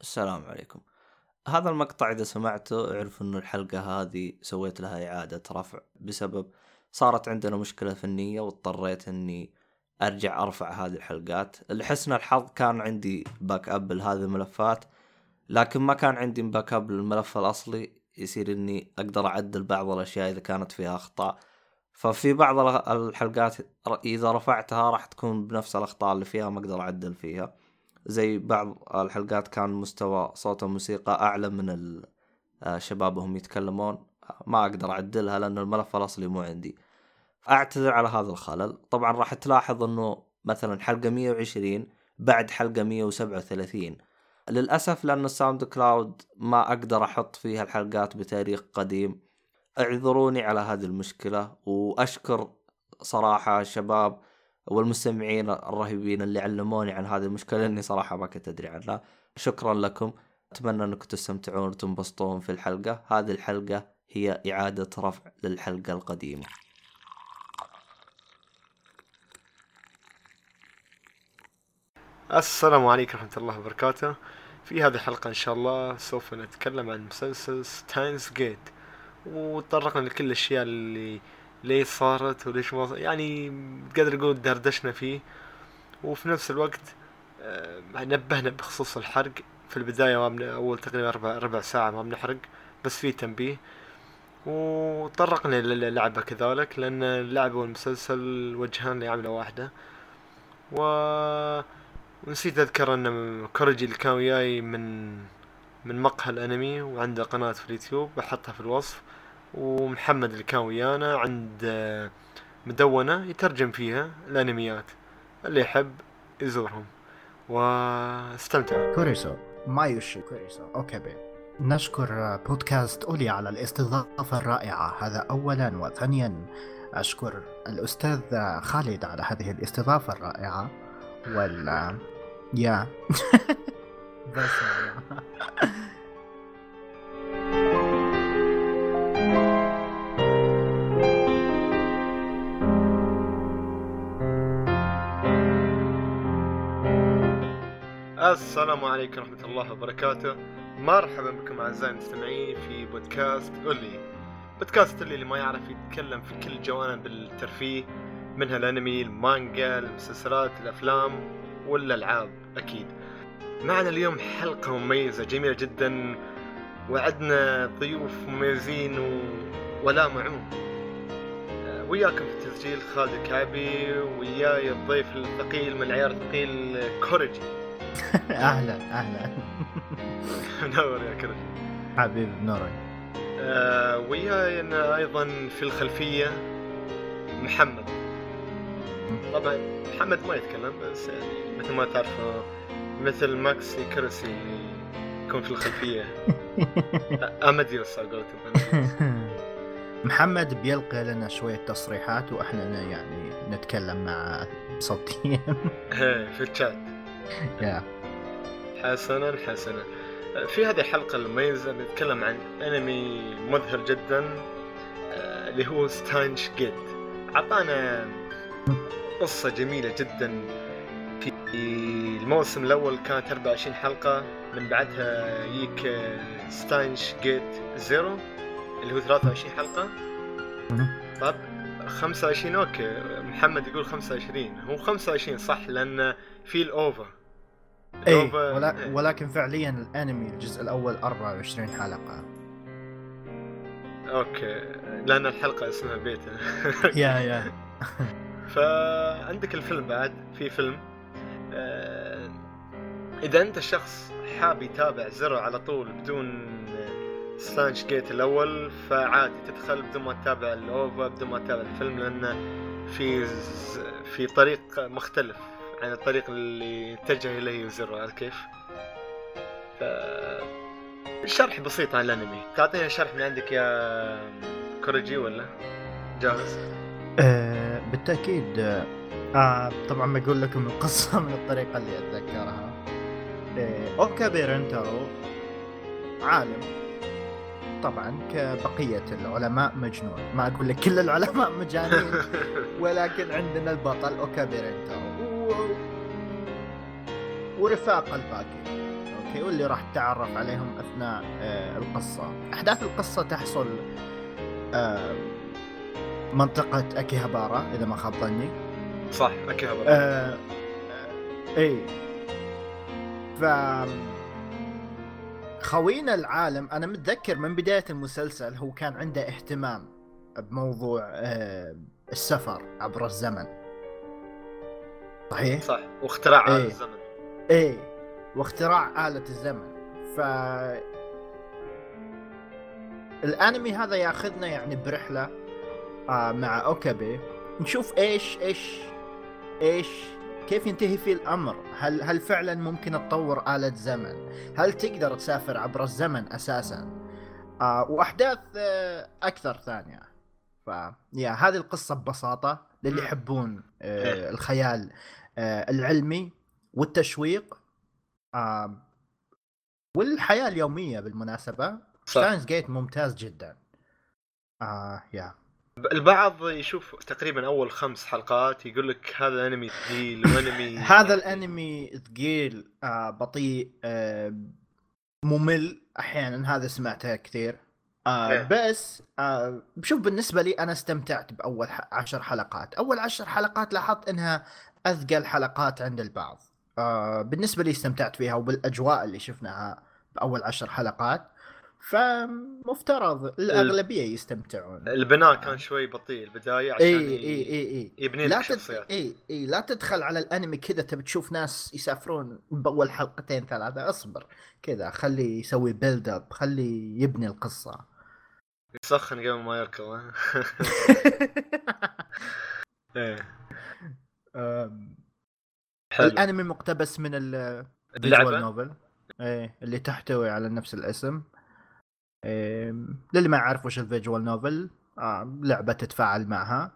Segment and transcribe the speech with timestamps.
[0.00, 0.80] السلام عليكم.
[1.48, 6.50] هذا المقطع إذا سمعته اعرف إنه الحلقة هذه سويت لها إعادة رفع بسبب
[6.92, 9.50] صارت عندنا مشكلة فنية واضطريت إني
[10.02, 11.56] أرجع أرفع هذه الحلقات.
[11.70, 14.84] لحسن الحظ كان عندي backup لهذه الملفات
[15.48, 17.92] لكن ما كان عندي backup للملف الأصلي.
[18.18, 21.38] يصير إني أقدر أعدل بعض الأشياء إذا كانت فيها أخطاء.
[21.92, 22.58] ففي بعض
[22.88, 23.56] الحلقات
[24.04, 27.54] إذا رفعتها راح تكون بنفس الأخطاء اللي فيها ما أقدر أعدل فيها.
[28.08, 32.02] زي بعض الحلقات كان مستوى صوت الموسيقى أعلى من
[32.66, 34.06] الشباب وهم يتكلمون.
[34.46, 36.76] ما أقدر أعدلها لأن الملف الأصلي مو عندي.
[37.50, 38.78] اعتذر على هذا الخلل.
[38.90, 41.86] طبعا راح تلاحظ إنه مثلا حلقة 120
[42.18, 43.96] بعد حلقة 137
[44.50, 49.20] للأسف لأن ال SoundCloud ما أقدر أحط فيها الحلقات بتاريخ قديم.
[49.78, 52.50] اعذروني على هذه المشكلة وأشكر
[53.02, 54.18] صراحة الشباب
[54.70, 59.00] والمستمعين الرهيبين اللي علموني عن هذه المشكلة لأني صراحة ما كنت أدري عنها.
[59.36, 60.12] شكرا لكم.
[60.52, 63.02] أتمنى أنكم تستمتعون وتنبسطون في الحلقة.
[63.06, 66.46] هذه الحلقة هي إعادة رفع للحلقة القديمة.
[72.34, 74.14] السلام عليكم ورحمة الله وبركاته.
[74.64, 78.58] في هذه الحلقة إن شاء الله سوف نتكلم عن مسلسل ستاينز جيت
[79.26, 81.20] وتطرقنا لكل الأشياء اللي
[81.64, 83.52] ليش صارت وليش ما يعني
[83.96, 85.20] قادر أقول دردشنا فيه.
[86.04, 86.80] وفي نفس الوقت
[87.42, 89.32] آه، نبهنا بخصوص الحرق.
[89.68, 92.36] في البداية ما أول تقريبا ربع, ربع ساعة ما بنحرق
[92.84, 93.56] بس في تنبيه.
[94.46, 99.70] وطرقنا للعبة كذلك لأن اللعبة والمسلسل وجهان لعملة واحدة.
[100.72, 100.82] و
[102.26, 105.14] ونسيت أذكر أن كورجي اللي كان وياي من
[105.84, 109.02] من مقهى الأنمي وعنده قناة في اليوتيوب بحطها في الوصف.
[109.54, 112.10] ومحمد اللي كان ويانا عند
[112.66, 114.84] مدونة يترجم فيها الأنميات
[115.44, 115.92] اللي يحب
[116.40, 116.84] يزورهم.
[117.48, 118.94] واستمتع.
[118.94, 119.34] كوريسو
[119.66, 121.12] ما يوشي كوريسو أوكي بي.
[121.60, 124.94] نشكر بودكاست أولي على الاستضافة الرائعة.
[125.00, 126.46] هذا أولا وثانيا
[126.94, 128.20] أشكر الأستاذ
[128.60, 130.70] خالد على هذه الاستضافة الرائعة.
[131.34, 131.98] ولا
[132.54, 132.86] يا.
[134.36, 134.50] بس
[148.38, 150.36] السلام عليكم ورحمة الله وبركاته.
[150.78, 154.00] مرحبا بكم أعزائي المستمعين في بودكاست قولي
[154.58, 157.84] بودكاست اللي, اللي ما يعرف يتكلم في كل جوانب الترفيه
[158.36, 161.20] منها الأنمي المانجا المسلسلات الأفلام
[161.66, 162.86] والالعاب أكيد.
[163.64, 166.16] معنا اليوم حلقة مميزة جميلة جدا
[166.90, 169.20] وعدنا ضيوف مميزين و...
[169.82, 170.50] ولا معون.
[171.66, 176.78] آه، وياكم في التسجيل خالد الكعبي وياي الضيف الثقيل من العيار الثقيل
[177.10, 177.40] كوريجي.
[178.30, 179.30] أهلا أهلا.
[180.62, 181.40] منور يا كوريجي
[181.96, 182.72] حبيب نورك
[183.40, 184.60] آه وياي
[184.96, 186.26] أيضا في الخلفية
[187.42, 187.84] محمد.
[189.32, 189.56] طبعا
[189.94, 192.42] محمد ما يتكلم بس يعني مثل ما تعرفوا
[193.02, 194.68] مثل ماكس كرسي اللي
[195.26, 196.04] يكون في الخلفية.
[197.48, 198.24] أماديوس على
[200.04, 204.46] محمد بيلقي لنا شوية تصريحات وإحنا يعني نتكلم مع
[204.78, 205.40] صوتيا.
[205.92, 206.87] إيه في الشات.
[208.82, 209.82] حسنا حسنا.
[210.48, 214.18] في هذه الحلقة المميزة نتكلم عن أنمي مذهل جدا
[215.12, 216.74] آه، اللي هو ستانش جيت.
[217.34, 218.08] عطانا
[219.20, 220.42] قصة جميلة جدا.
[221.20, 224.24] في الموسم الأول كانت 24 حلقة
[224.54, 226.00] من بعدها يجيك
[226.48, 227.42] Steins;Gate
[227.76, 228.18] Zero
[228.82, 229.88] اللي هو 23 حلقة.
[231.20, 231.34] طب
[231.86, 233.00] 25 okay.
[233.22, 236.14] محمد يقول 25 هو 25 صح لأن
[236.44, 237.06] في الأوفا
[238.08, 238.74] اي ولا...
[238.92, 242.24] ولكن فعليا الأنمي الجزء الأول 24 حلقة.
[244.08, 244.60] Okay.
[245.06, 246.30] لأن الحلقة اسمها بيتا.
[247.02, 247.52] يا يا.
[248.54, 250.78] فعندك الفيلم بعد في فيلم.
[251.52, 252.28] آه
[253.22, 256.48] إذا أنت شخص حاب يتابع Zero على طول بدون
[257.38, 262.36] Steins;Gate الأول فعادي تدخل بدون ما تتابع ال OVA بدون ما تتابع الفيلم لأنه
[262.88, 263.26] في
[264.16, 265.36] في طريق مختلف.
[265.82, 268.34] عن الطريق اللي اتجه إليه Zero عارف كيف؟
[269.80, 269.84] ف
[271.24, 272.40] شرح بسيط عن الأنمي.
[272.56, 274.20] تعطينا شرح من عندك يا
[274.84, 275.44] كوريجي ولا؟
[276.20, 276.58] جاهز؟
[277.18, 278.58] آه بالتأكيد
[279.34, 282.70] آه طبعا بقول لكم القصة من الطريقة اللي أتذكرها.
[283.58, 285.06] آه أوكابي رنتارو
[286.22, 286.60] عالم.
[287.82, 290.20] طبعا كبقية العلماء مجنون.
[290.34, 292.10] ما أقول لك كل العلماء مجانين
[292.80, 295.07] ولكن عندنا البطل أوكابي رنتارو
[297.58, 297.62] و...
[297.62, 298.78] ورفاق الباقي.
[299.26, 302.32] Okay واللي راح تتعرف عليهم أثناء آه القصة.
[302.54, 303.66] أحداث القصة تحصل
[304.74, 305.14] آه
[306.32, 308.48] منطقة أكيهابارا إذا ما خاب ظني.
[309.12, 309.88] صح أكيهابارا.
[309.88, 310.36] آه
[310.92, 311.86] آه إي.
[313.40, 313.44] ف
[315.62, 319.84] خوينا العالم أنا متذكر من بداية المسلسل هو كان عنده اهتمام
[320.38, 321.02] بموضوع
[322.12, 323.46] السفر عبر الزمن.
[325.30, 326.64] صحيح؟ صح واختراع إيه.
[326.64, 326.97] الزمن.
[327.50, 327.78] إيه
[328.36, 329.68] واختراع آلة الزمن.
[330.16, 330.20] ف
[333.24, 335.30] الأنمي هذا ياخذنا يعني برحلة
[336.08, 337.20] آه مع أوكابي.
[337.60, 338.80] نشوف إيش إيش
[339.62, 339.88] إيش
[340.48, 345.82] كيف ينتهي فيه الأمر؟ هل هل فعلا ممكن تطور آلة زمن؟ هل تقدر تسافر عبر
[345.82, 346.88] الزمن أساسا؟
[347.60, 350.00] آه وأحداث آه أكثر ثانية.
[350.66, 350.70] ف
[351.12, 353.02] يا هذه القصة ببساطة للي.
[353.02, 354.30] يحبون آه إيه.
[354.30, 354.90] الخيال
[355.38, 356.37] آه العلمي.
[356.78, 357.58] والتشويق
[358.34, 358.82] آه
[359.96, 361.70] والحياة اليومية بالمناسبة
[362.06, 362.10] صح.
[362.10, 363.56] ستاينز جيت ممتاز جدا.
[364.62, 365.34] آه يا.
[365.92, 372.70] البعض يشوف تقريبا أول خمس حلقات يقول لك هذا انمي ثقيل وأنمي هذا الأنمي ثقيل
[372.84, 374.34] آه بطيء آه
[375.24, 375.82] ممل.
[375.98, 377.56] أحيانا هذا سمعته كثير.
[378.06, 378.48] آه إيه.
[378.50, 382.74] بس آه شوف بالنسبة لي أنا استمتعت بأول عشر حلقات.
[382.74, 384.46] أول عشر حلقات لاحظت إنها
[384.86, 386.42] أثقل حلقات عند البعض.
[386.78, 389.82] آه بالنسبة لي استمتعت فيها وبالأجواء اللي شفناها
[390.14, 391.28] بأول عشر حلقات
[391.80, 394.88] فمفترض الأغلبية يستمتعون.
[394.88, 397.70] البناء كان شوي بطيء البداية عشان إي إي إي.
[397.70, 398.84] اي يبني لا تد...
[398.90, 404.26] إي إي لا تدخل على الأنمي كذا تبي تشوف ناس يسافرون بأول حلقتين ثلاثة اصبر
[404.62, 407.84] كذا خليه يسوي build up خليه يبني القصة.
[408.84, 409.84] يسخن قبل ما يركض؟
[412.96, 413.38] إيه.
[415.98, 416.06] حلو.
[416.06, 418.70] الانمي مقتبس من اللعبة؟ نوفل
[419.20, 421.22] إيه اللي تحتوي على نفس الاسم.
[422.24, 422.74] إيه
[423.14, 426.72] للي ما يعرف وش الفيجوال نوفل آه لعبة تتفاعل معها.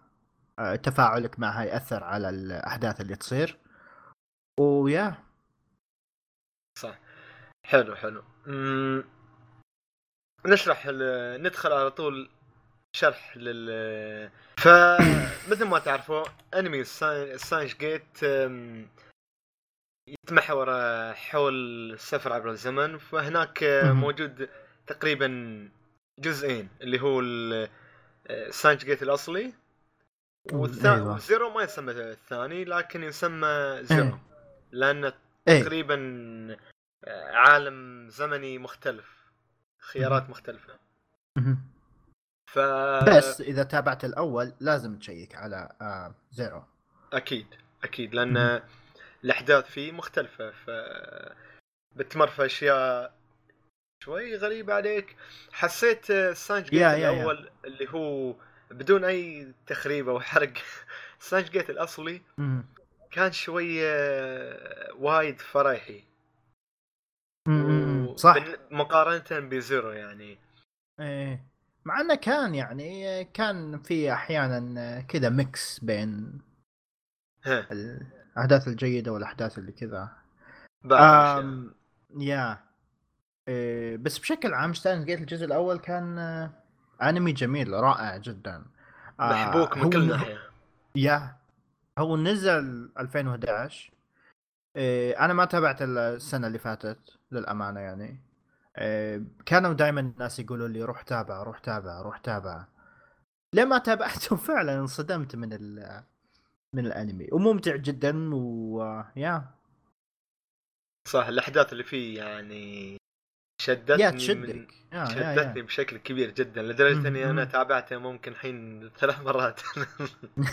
[0.59, 3.57] آه تفاعلك معها يأثر على الأحداث اللي تصير.
[4.59, 5.15] ويا.
[6.79, 6.99] صح.
[7.65, 8.23] حلو حلو.
[8.47, 9.03] مم.
[10.45, 12.29] نشرح ال- ندخل على طول
[12.95, 16.23] شرح لل فمثل ما تعرفوا
[16.53, 18.17] انمي Steins Gate
[20.07, 20.67] يتمحور
[21.13, 21.53] حول
[21.93, 23.63] السفر عبر الزمن فهناك.
[23.83, 24.49] موجود
[24.87, 25.69] تقريبا
[26.19, 27.21] جزئين اللي هو
[28.49, 29.53] Steins Gate الأصلي
[30.51, 31.17] والثاني أيوة.
[31.17, 34.19] Zero ما يسمى الثاني لكن يسمى زيرو إيه.
[34.71, 35.13] لأن
[35.47, 35.97] إيه تقريبا
[37.05, 39.31] آه، عالم زمني مختلف
[39.79, 40.73] خيارات مختلفة
[41.37, 41.59] مهم.
[42.51, 42.59] ف
[43.09, 46.63] بس إذا تابعت الأول لازم تشيك على آه Zero
[47.13, 47.47] أكيد
[47.83, 48.15] أكيد.
[48.15, 48.61] لأن
[49.23, 50.69] الأحداث فيه مختلفة ف
[51.95, 53.13] بتمر في أشياء
[54.03, 55.15] شوي غريبة عليك.
[55.51, 57.09] حسيت Steins Gate يا- يا.
[57.11, 58.35] الأول اللي هو
[58.71, 60.53] بدون أي تخريب أو حرق.
[61.19, 62.65] Steins Gate الأصلي مهم.
[63.11, 63.79] كان شوي
[64.93, 66.03] وايد فرحي.
[67.47, 68.07] مهم.
[68.07, 68.35] و- صح.
[68.71, 70.37] مقارنة ب Zero يعني.
[70.99, 71.43] إيه.
[71.85, 76.41] مع إنه كان يعني كان في أحيانا كذا mix بين
[78.33, 80.09] الأحداث الجيدة والأحداث اللي كذا.
[80.91, 81.73] آم
[82.19, 82.59] yeah
[83.47, 86.51] إيه بس بشكل عام Steins Gate الجزء الأول كان آه،
[87.01, 88.65] أنمي جميل رائع جدا.
[89.19, 90.37] آه، محبوك من هو- كل ناحية.
[90.95, 91.35] يا
[91.97, 93.91] هو نزل 2011
[94.75, 96.99] إيه أنا ما تابعت السنة اللي فاتت
[97.31, 98.19] للأمانة يعني.
[98.77, 102.65] إيه كانوا دائما الناس يقولوا لي روح تابع روح تابع روح تابع.
[103.55, 106.03] لما تابعته فعلا انصدمت من ال
[106.73, 109.45] من الانمي وممتع جدا ويا
[111.07, 112.97] صح الأحداث اللي فيه يعني
[113.61, 114.73] شدتني يا من تشدك.
[114.93, 117.45] يا يا شدتني يا بشكل كبير جدا لدرجة إني أنا.
[117.45, 119.61] تابعته ممكن الحين ثلاث مرات.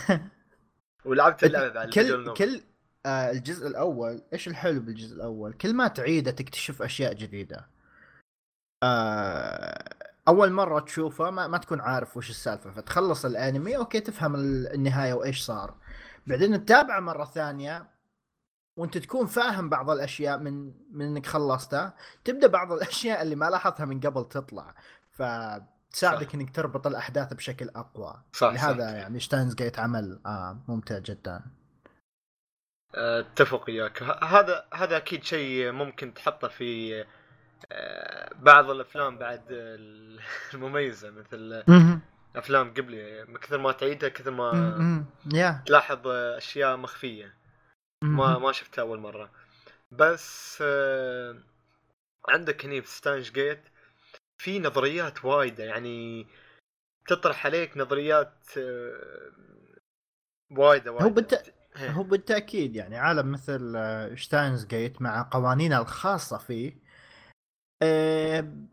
[1.05, 2.33] ولعبت اللعبة بعد كل.
[2.33, 2.61] كل
[3.05, 7.67] آه الجزء الأول إيش الحلو بالجزء الأول؟ كل ما تعيده تكتشف أشياء جديدة.
[8.83, 9.95] آه
[10.27, 15.13] أول مرة تشوفه ما, ما تكون عارف وش السالفة فتخلص الأنمي أوكي تفهم ال- النهاية
[15.13, 15.75] وإيش صار.
[16.27, 17.87] بعدين تتابعه مرة ثانية
[18.77, 23.85] وانت تكون فاهم بعض الأشياء من من إنك خلصتها تبدأ بعض الأشياء اللي ما لاحظتها
[23.85, 24.75] من قبل تطلع.
[25.11, 26.35] فتساعدك.
[26.35, 28.21] إنك تربط الأحداث بشكل أقوى.
[28.33, 31.41] صح لهذا صح يعني شتاينز جيت عمل آه ممتع جدا.
[32.95, 34.03] أتفق وياك.
[34.03, 37.01] هذا هذا أكيد شيء ممكن تحطه في
[37.71, 40.19] آه، بعض الأفلام بعد ال-
[40.53, 41.63] المميزة مثل
[42.35, 45.05] أفلام قبلي كثر ما تعيدها كثر ما
[45.65, 47.35] تلاحظ أشياء مخفية.
[48.03, 49.31] ما ما شفتها أول مرة.
[49.91, 51.37] بس آه،
[52.27, 53.61] عندك هني في Steins Gate
[54.37, 55.63] في نظريات وايدة.
[55.63, 56.27] يعني
[57.07, 59.31] تطرح عليك نظريات آه،
[60.51, 61.05] وايدة وايدة.
[61.05, 61.53] هو بالت...
[61.77, 61.91] إيه.
[61.91, 66.80] هو بالتأكيد يعني عالم مثل آه، Steins Gate مع قوانينه الخاصة فيه آه،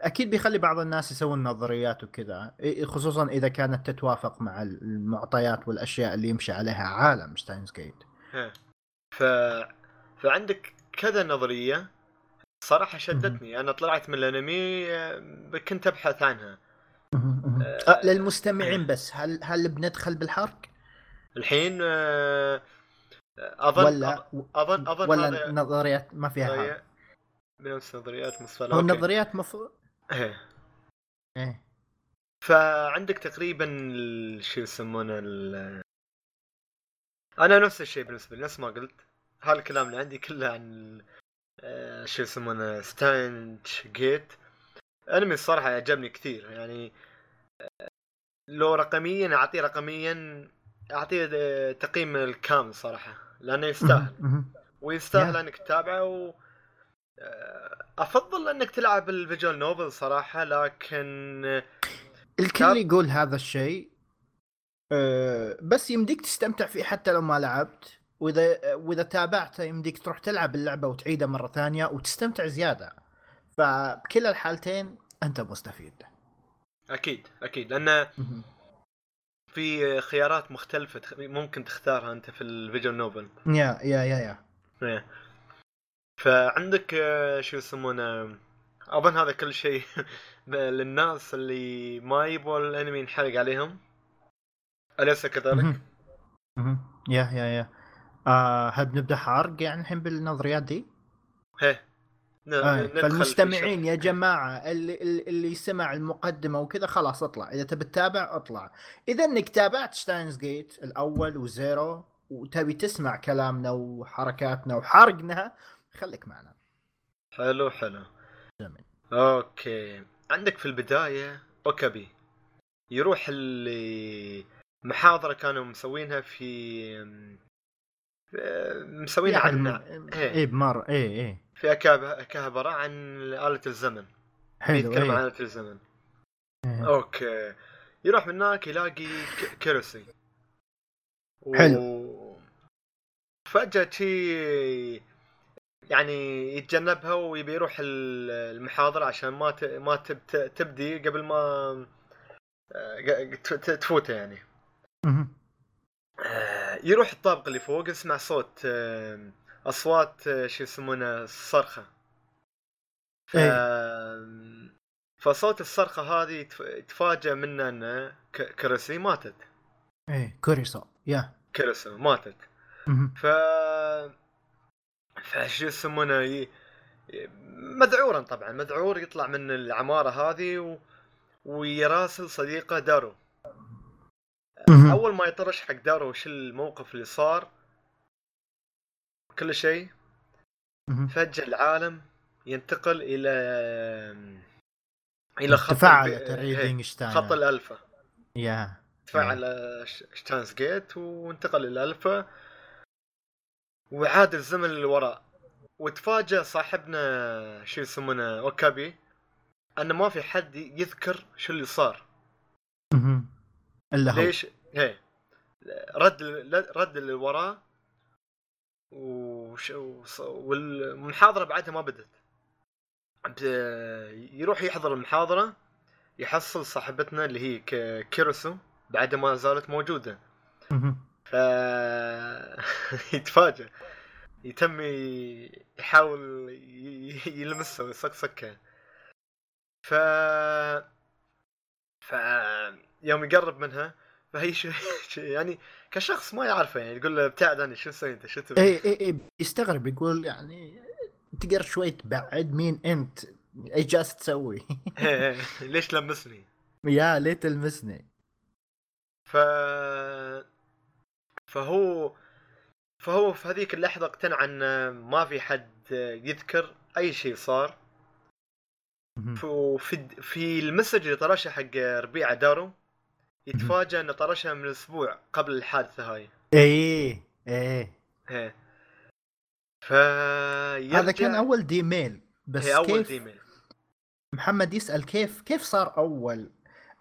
[0.01, 6.29] أكيد بيخلي بعض الناس يسوون نظريات وكذا خصوصا إذا كانت تتوافق مع المعطيات والأشياء اللي
[6.29, 7.95] يمشي عليها عالم Steins Gate.
[9.15, 9.23] ف...
[10.19, 11.91] فعندك كذا نظرية
[12.65, 16.59] صراحة شدتني أنا طلعت من الأنمي آه، كنت أبحث عنها
[17.89, 20.59] أه للمستمعين بس هل هل بندخل بالحرق؟
[21.37, 22.63] الحين آه،
[23.39, 24.25] أظن ولا
[24.55, 26.83] أظن أظن ولا هذا نظريات ما فيها حرق؟
[27.61, 29.71] بنفس نظريات مصفى هو النظريات مفروض
[30.13, 30.41] إيه.
[31.37, 31.61] إيه.
[32.45, 35.83] فعندك تقريبا ال- شو يسمونه ال-
[37.39, 38.95] أنا نفس الشيء بالنسبة لي نفس ما قلت.
[39.43, 41.01] هالكلام اللي عندي كله عن
[41.61, 44.33] آه، شو يسمونه Steins Gate.
[45.09, 46.93] أنمي الصراحة عجبني كثير يعني
[47.61, 47.89] آه،
[48.49, 50.49] لو رقميا اعطيه رقميا
[50.93, 54.15] اعطيه آه، تقييم الكامل صراحة لأنه يستاهل.
[54.81, 55.37] ويستاهل.
[55.37, 56.35] إنك تتابعه و
[57.99, 61.63] أفضل أنك تلعب ال visual novel صراحة لكن
[62.41, 63.91] الكل يقول هذا الشيء.
[64.93, 67.99] أه بس يمديك تستمتع فيه حتى لو ما لعبت.
[68.21, 72.93] وإذا وإذا تابعته يمديك تروح تلعب اللعبة وتعيدها مرة ثانية وتستمتع زيادة.
[73.59, 76.03] فبكل الحالتين أنت مستفيد.
[76.91, 77.73] أكيد أكيد.
[77.73, 78.07] لأن
[79.47, 83.29] في خيارات مختلفة ممكن تختارها أنت في الفيجوال نوفل.
[83.47, 84.39] يا يا يا يا.
[84.83, 85.07] إيه.
[86.19, 88.37] فعندك آه، شو يسمونه؟
[88.89, 89.83] أظن هذا كل شيء
[90.47, 93.79] للناس اللي ما يبغوا الأنمي ينحرق عليهم.
[95.01, 95.81] أليس كذلك؟
[97.09, 97.69] yeah yeah yeah.
[98.27, 100.87] آه هل بنبدا حرق يعني الحين بالنظريات دي؟
[102.53, 103.85] آه في فالمستمعين.
[103.85, 104.99] يا جماعة اللي
[105.29, 107.53] اللي سمع المقدمة وكذا خلاص اطلع.
[107.53, 108.73] إذا تبي تتابع اطلع.
[109.09, 115.53] إذا إنك تابعت Steins Gate الأول و Zero وتبي تسمع كلامنا وحركاتنا وحرقنا
[116.01, 116.55] خليك معنا.
[117.35, 118.05] حلو حلو.
[118.63, 118.85] جميل.
[119.13, 120.05] okay.
[120.31, 122.09] عندك في البداية أوكابي.
[122.91, 124.45] يروح اللي
[124.85, 127.05] محاضرة كانوا مسوينها في
[128.31, 130.31] في- مسوينها عن إيه.
[130.31, 131.39] إيه بمره إيه إيه.
[131.55, 131.77] في
[132.29, 132.91] كهبرة عن
[133.33, 134.07] آلة الزمن.
[134.61, 135.79] حلو يتكلم عن إيه آلة الزمن.
[136.65, 136.87] إيه.
[136.89, 137.55] okay.
[138.05, 139.07] يروح من هناك يلاقي
[139.61, 140.05] كوريسو.
[141.43, 141.57] و...
[141.57, 142.39] حلو.
[143.49, 145.03] فجأة شي
[145.91, 149.55] يعني يتجنبها ويبي يروح ال- المحاضرة عشان ما.
[149.79, 150.19] ما تب...
[150.55, 151.37] تبدي قبل ما
[152.73, 154.39] آه، تفوته يعني.
[156.27, 159.31] آه، يروح الطابق اللي فوق يسمع صوت آه،
[159.67, 161.85] أصوات شو يسمونه صرخه
[163.27, 163.37] ف...
[163.37, 164.73] إيه.
[165.19, 168.13] فصوت الصرخة هذه يتفاجأ منه إن
[168.59, 169.35] كرسي ماتت
[170.09, 172.37] إيه كوريسو يا كرسي ماتت.
[173.17, 173.27] ف
[175.23, 176.49] فشو يسمونه ي...
[177.57, 180.79] مذعورا طبعا مذعور يطلع من العمارة هذه و...
[181.45, 183.15] ويراسل صديقه دارو.
[184.69, 187.51] أول ما يطرش حق دارو وش الموقف اللي صار
[189.39, 189.89] كل شيء.
[191.09, 192.03] فجأة العالم
[192.47, 193.31] ينتقل إلى
[195.41, 197.79] إلى خط تفاعلت ال Reading Steiner خط الألفا.
[198.37, 198.77] yeah.
[199.07, 199.43] تفاعل
[199.89, 202.29] ش- Steins Gate وانتقل للالفا
[203.93, 205.23] وعاد الزمن للوراء
[205.79, 208.95] وتفاجأ صاحبنا شو يسمونه أوكابي
[209.79, 212.03] أن ما في حد يذكر شو اللي صار.
[213.95, 214.97] إلا هو ليش؟ هي
[215.95, 216.23] رد
[216.77, 217.59] رد للوراء
[218.93, 219.71] وش...
[219.71, 222.09] وص- والمحاضرة بعدها ما بدت
[224.33, 225.57] يروح يحضر المحاضرة
[226.19, 227.59] يحصل صاحبتنا اللي هي
[228.05, 228.57] كيروسو
[228.91, 230.19] بعدها ما زالت موجودة
[230.71, 230.97] مهم.
[231.31, 231.35] ف
[233.17, 233.67] يتفاجئ
[234.45, 234.81] يتم
[235.79, 236.51] يحاول
[237.27, 238.57] يلمسها ويصقصقها
[239.83, 239.95] ف
[242.01, 242.15] ف
[243.03, 243.95] يوم يقرب منها
[244.33, 244.71] فهي شو
[245.17, 245.59] يعني
[245.91, 248.99] كشخص ما يعرفه يعني يقول له ابتعد عني شو تسوي أنت شو تبي؟ اي اي
[249.01, 250.83] اي يستغرب يقول يعني
[251.41, 253.19] تقدر شوي تبعد مين أنت؟
[253.75, 254.63] إيش جالس تسوي؟
[255.61, 256.45] ليش تلمسني؟
[256.85, 258.05] يا ليه تلمسني؟
[259.25, 259.37] ف
[261.49, 262.13] فهو
[262.99, 265.71] فهو في هذيك اللحظة اقتنع أن ما في حد
[266.25, 267.77] يذكر أي شيء صار.
[269.45, 272.71] وفي في المسج اللي طرشه حق ربيعة دارو
[273.47, 276.29] يتفاجأ أنه طرشها من أسبوع قبل الحادثة هاي.
[276.55, 277.93] إيه إيه.
[278.29, 278.53] هي.
[279.87, 283.41] ف هذا كان أول D-mail بس هي أول كيف D-mail.
[284.35, 286.51] محمد يسأل كيف كيف صار أول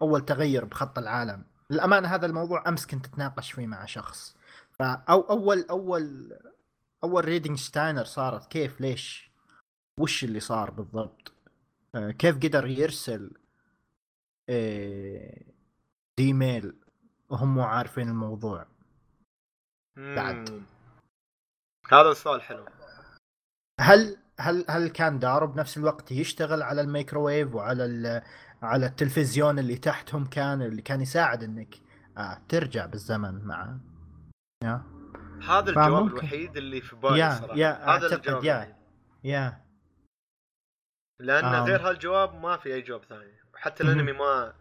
[0.02, 4.37] أول تغير بخط العالم؟ للأمانة هذا الموضوع أمس كنت أتناقش فيه مع شخص.
[4.78, 6.32] فأو أول أول
[7.04, 9.32] أول Reading Steiner صارت كيف ليش؟
[10.00, 11.32] وش اللي صار بالضبط؟
[11.94, 13.30] آه، كيف قدر يرسل
[14.48, 15.44] آه،
[16.18, 16.76] D-mail
[17.28, 18.66] وهم مو عارفين الموضوع؟
[19.96, 20.50] بعد.
[20.50, 20.62] مم.
[21.92, 22.66] هذا السؤال حلو.
[23.80, 28.22] هل هل هل كان دارو بنفس الوقت يشتغل على الميكروويف وعلى
[28.62, 31.74] على التلفزيون اللي تحتهم كان اللي كان يساعد إنك
[32.18, 33.78] آه ترجع بالزمن مع
[34.64, 34.82] yeah
[35.48, 36.06] هذا الجواب.
[36.06, 38.54] الوحيد اللي في بالي يا- صراحة yeah هذا الجواب yeah.
[38.56, 38.74] الوحيد.
[39.24, 39.64] يا
[41.20, 41.64] لأن آم.
[41.64, 43.82] غير هالجواب ما في أي جواب ثاني حتى.
[43.82, 44.52] الأنمي ما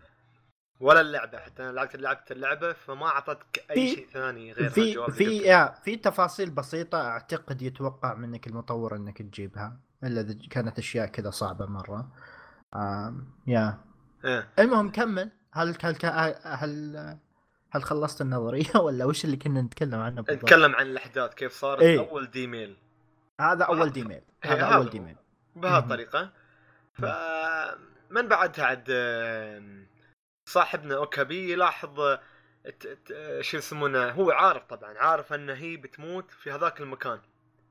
[0.79, 5.11] ولا اللعبة حتى أنا لعبت لعبت اللعبة فما أعطتك أي شيء ثاني غير في هالجواب
[5.11, 5.23] في.
[5.37, 11.29] يا في تفاصيل بسيطة أعتقد يتوقع منك المطور إنك تجيبها إلا إذا كانت أشياء كذا
[11.29, 12.11] صعبة مرة
[12.75, 13.81] آم يا
[14.25, 14.49] إيه.
[14.59, 15.95] المهم كمل هل هل
[16.43, 17.17] هل
[17.71, 21.81] هل خلصت النظرية ولا وش اللي كنا نتكلم عنه بالضبط؟ نتكلم عن الأحداث كيف صارت
[21.81, 21.99] إيه.
[21.99, 22.77] أول ديميل
[23.41, 23.65] هذا.
[23.65, 24.89] أول ديميل إيه، هذا أول.
[24.89, 25.15] ديميل
[25.55, 26.31] بهالطريقة
[26.93, 28.91] فمن بعدها عاد
[30.49, 32.17] صاحبنا أوكابي يلاحظ
[33.41, 37.21] شو يسمونه هو عارف طبعا عارف ان هي بتموت في هذاك المكان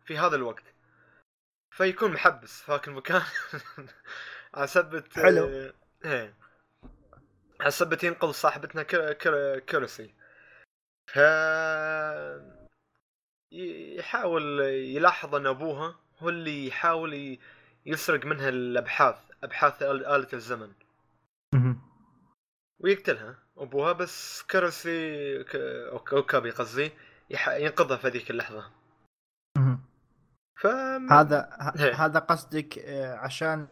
[0.05, 0.75] في هذا الوقت
[1.71, 3.23] فيكون محبس في هذاك المكان
[4.55, 5.45] على سبت حلو.
[5.45, 5.73] آه،
[6.05, 6.35] إيه
[7.61, 9.13] على سبت ينقذ صاحبتنا كر...
[9.13, 9.59] كر...
[9.59, 10.15] كرسي
[11.07, 11.19] ف
[13.53, 17.39] يحاول يلاحظ أن أبوها هو اللي يحاول
[17.87, 20.73] يسرق منها الأبحاث أبحاث آل- آلة الزمن.
[22.81, 25.51] ويقتلها أبوها بس كرسي ك...
[25.93, 26.91] أوك- اوكابي قصدي
[27.31, 27.49] يح...
[27.49, 28.71] ينقذها في هذيك اللحظة.
[30.59, 30.67] ف
[31.11, 32.05] هذا إيه.
[32.05, 33.69] هذا قصدك آه، عشان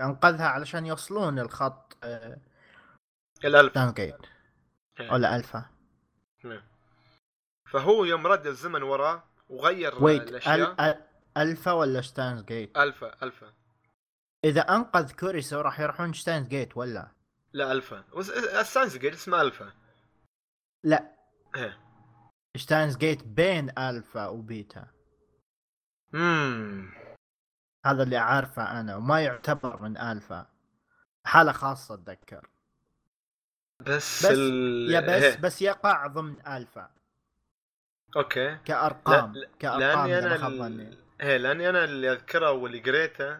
[0.00, 1.98] انقذها علشان يوصلون الخط
[3.44, 4.16] آه، الالف Steins Gate
[5.00, 5.12] إيه.
[5.12, 5.70] ولا ألفا.
[6.44, 6.62] نعم.
[7.70, 10.54] فهو يوم رد الزمن وراه وغير ويت الأشياء.
[10.56, 11.02] ال- ال-
[11.36, 13.52] ألفا ولا Steins Gate ألفا ألفا.
[14.44, 17.12] إذا أنقذ كوريسو راح يروحون Steins Gate ولا؟
[17.52, 18.04] لا ألفا.
[18.60, 19.72] ال Steins Gate اسمه ألفا.
[20.84, 21.16] لا.
[22.56, 24.86] Steins Gate بين ألفا وبيتا.
[26.14, 26.94] امم
[27.86, 30.46] هذا اللي عارفه أنا وما يعتبر من ألفا.
[31.26, 32.50] حالة خاصة أتذكر.
[33.82, 34.90] بس بس- ال...
[34.90, 35.36] يا بس إيه.
[35.40, 36.90] بس يقع ضمن ألفا
[38.16, 40.98] أوكي كأرقام لا- كأرقام لأني أنا ما ال...
[41.20, 43.38] إيه لأني أنا اللي أذكره واللي قريته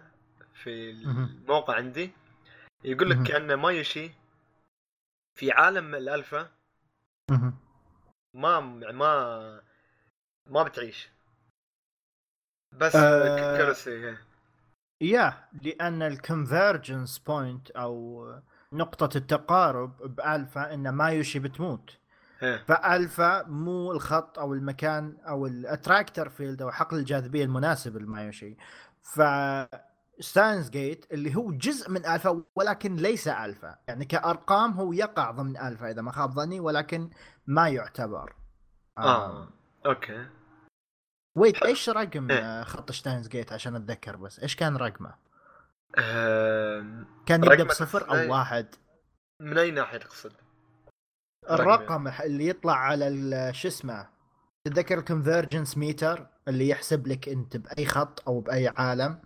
[0.55, 0.91] في.
[0.91, 2.11] الموقع عندي
[2.85, 3.23] يقول لك.
[3.27, 4.11] كأن مايوشي
[5.39, 6.51] في عالم الألفا.
[8.35, 9.63] ما ما
[10.47, 11.09] ما بتعيش
[12.73, 14.21] بس آه، كرسي إيه.
[15.01, 18.27] yeah لأن ال convergence point أو
[18.73, 21.91] نقطة التقارب بألفا إن مايوري بتموت.
[22.43, 22.65] إيه.
[22.69, 28.57] فألفا مو الخط أو المكان أو ال attractor field أو حقل الجاذبية المناسب لمايوري
[29.03, 29.21] ف
[30.21, 33.77] Steins Gate اللي هو جزء من ألفا ولكن ليس ألفا.
[33.89, 37.11] يعني كأرقام هو يقع ضمن ألفا إذا ما خاب ظني ولكن
[37.47, 38.35] ما يعتبر.
[38.99, 39.49] آه
[39.87, 40.27] okay.
[41.37, 42.61] ويت إيش رقم إيه.
[42.61, 45.15] آه، خط Steins;Gate عشان أتذكر بس؟ إيش كان رقمه؟
[45.99, 48.11] آم، كان يبدأ بصفر.
[48.11, 48.75] أو واحد
[49.41, 50.33] من أي ناحية تقصد؟
[51.51, 54.09] الرقم اللي يطلع على شو اسمه
[54.65, 59.23] تتذكر ال divergence meter اللي يحسب لك أنت بأي خط أو بأي عالم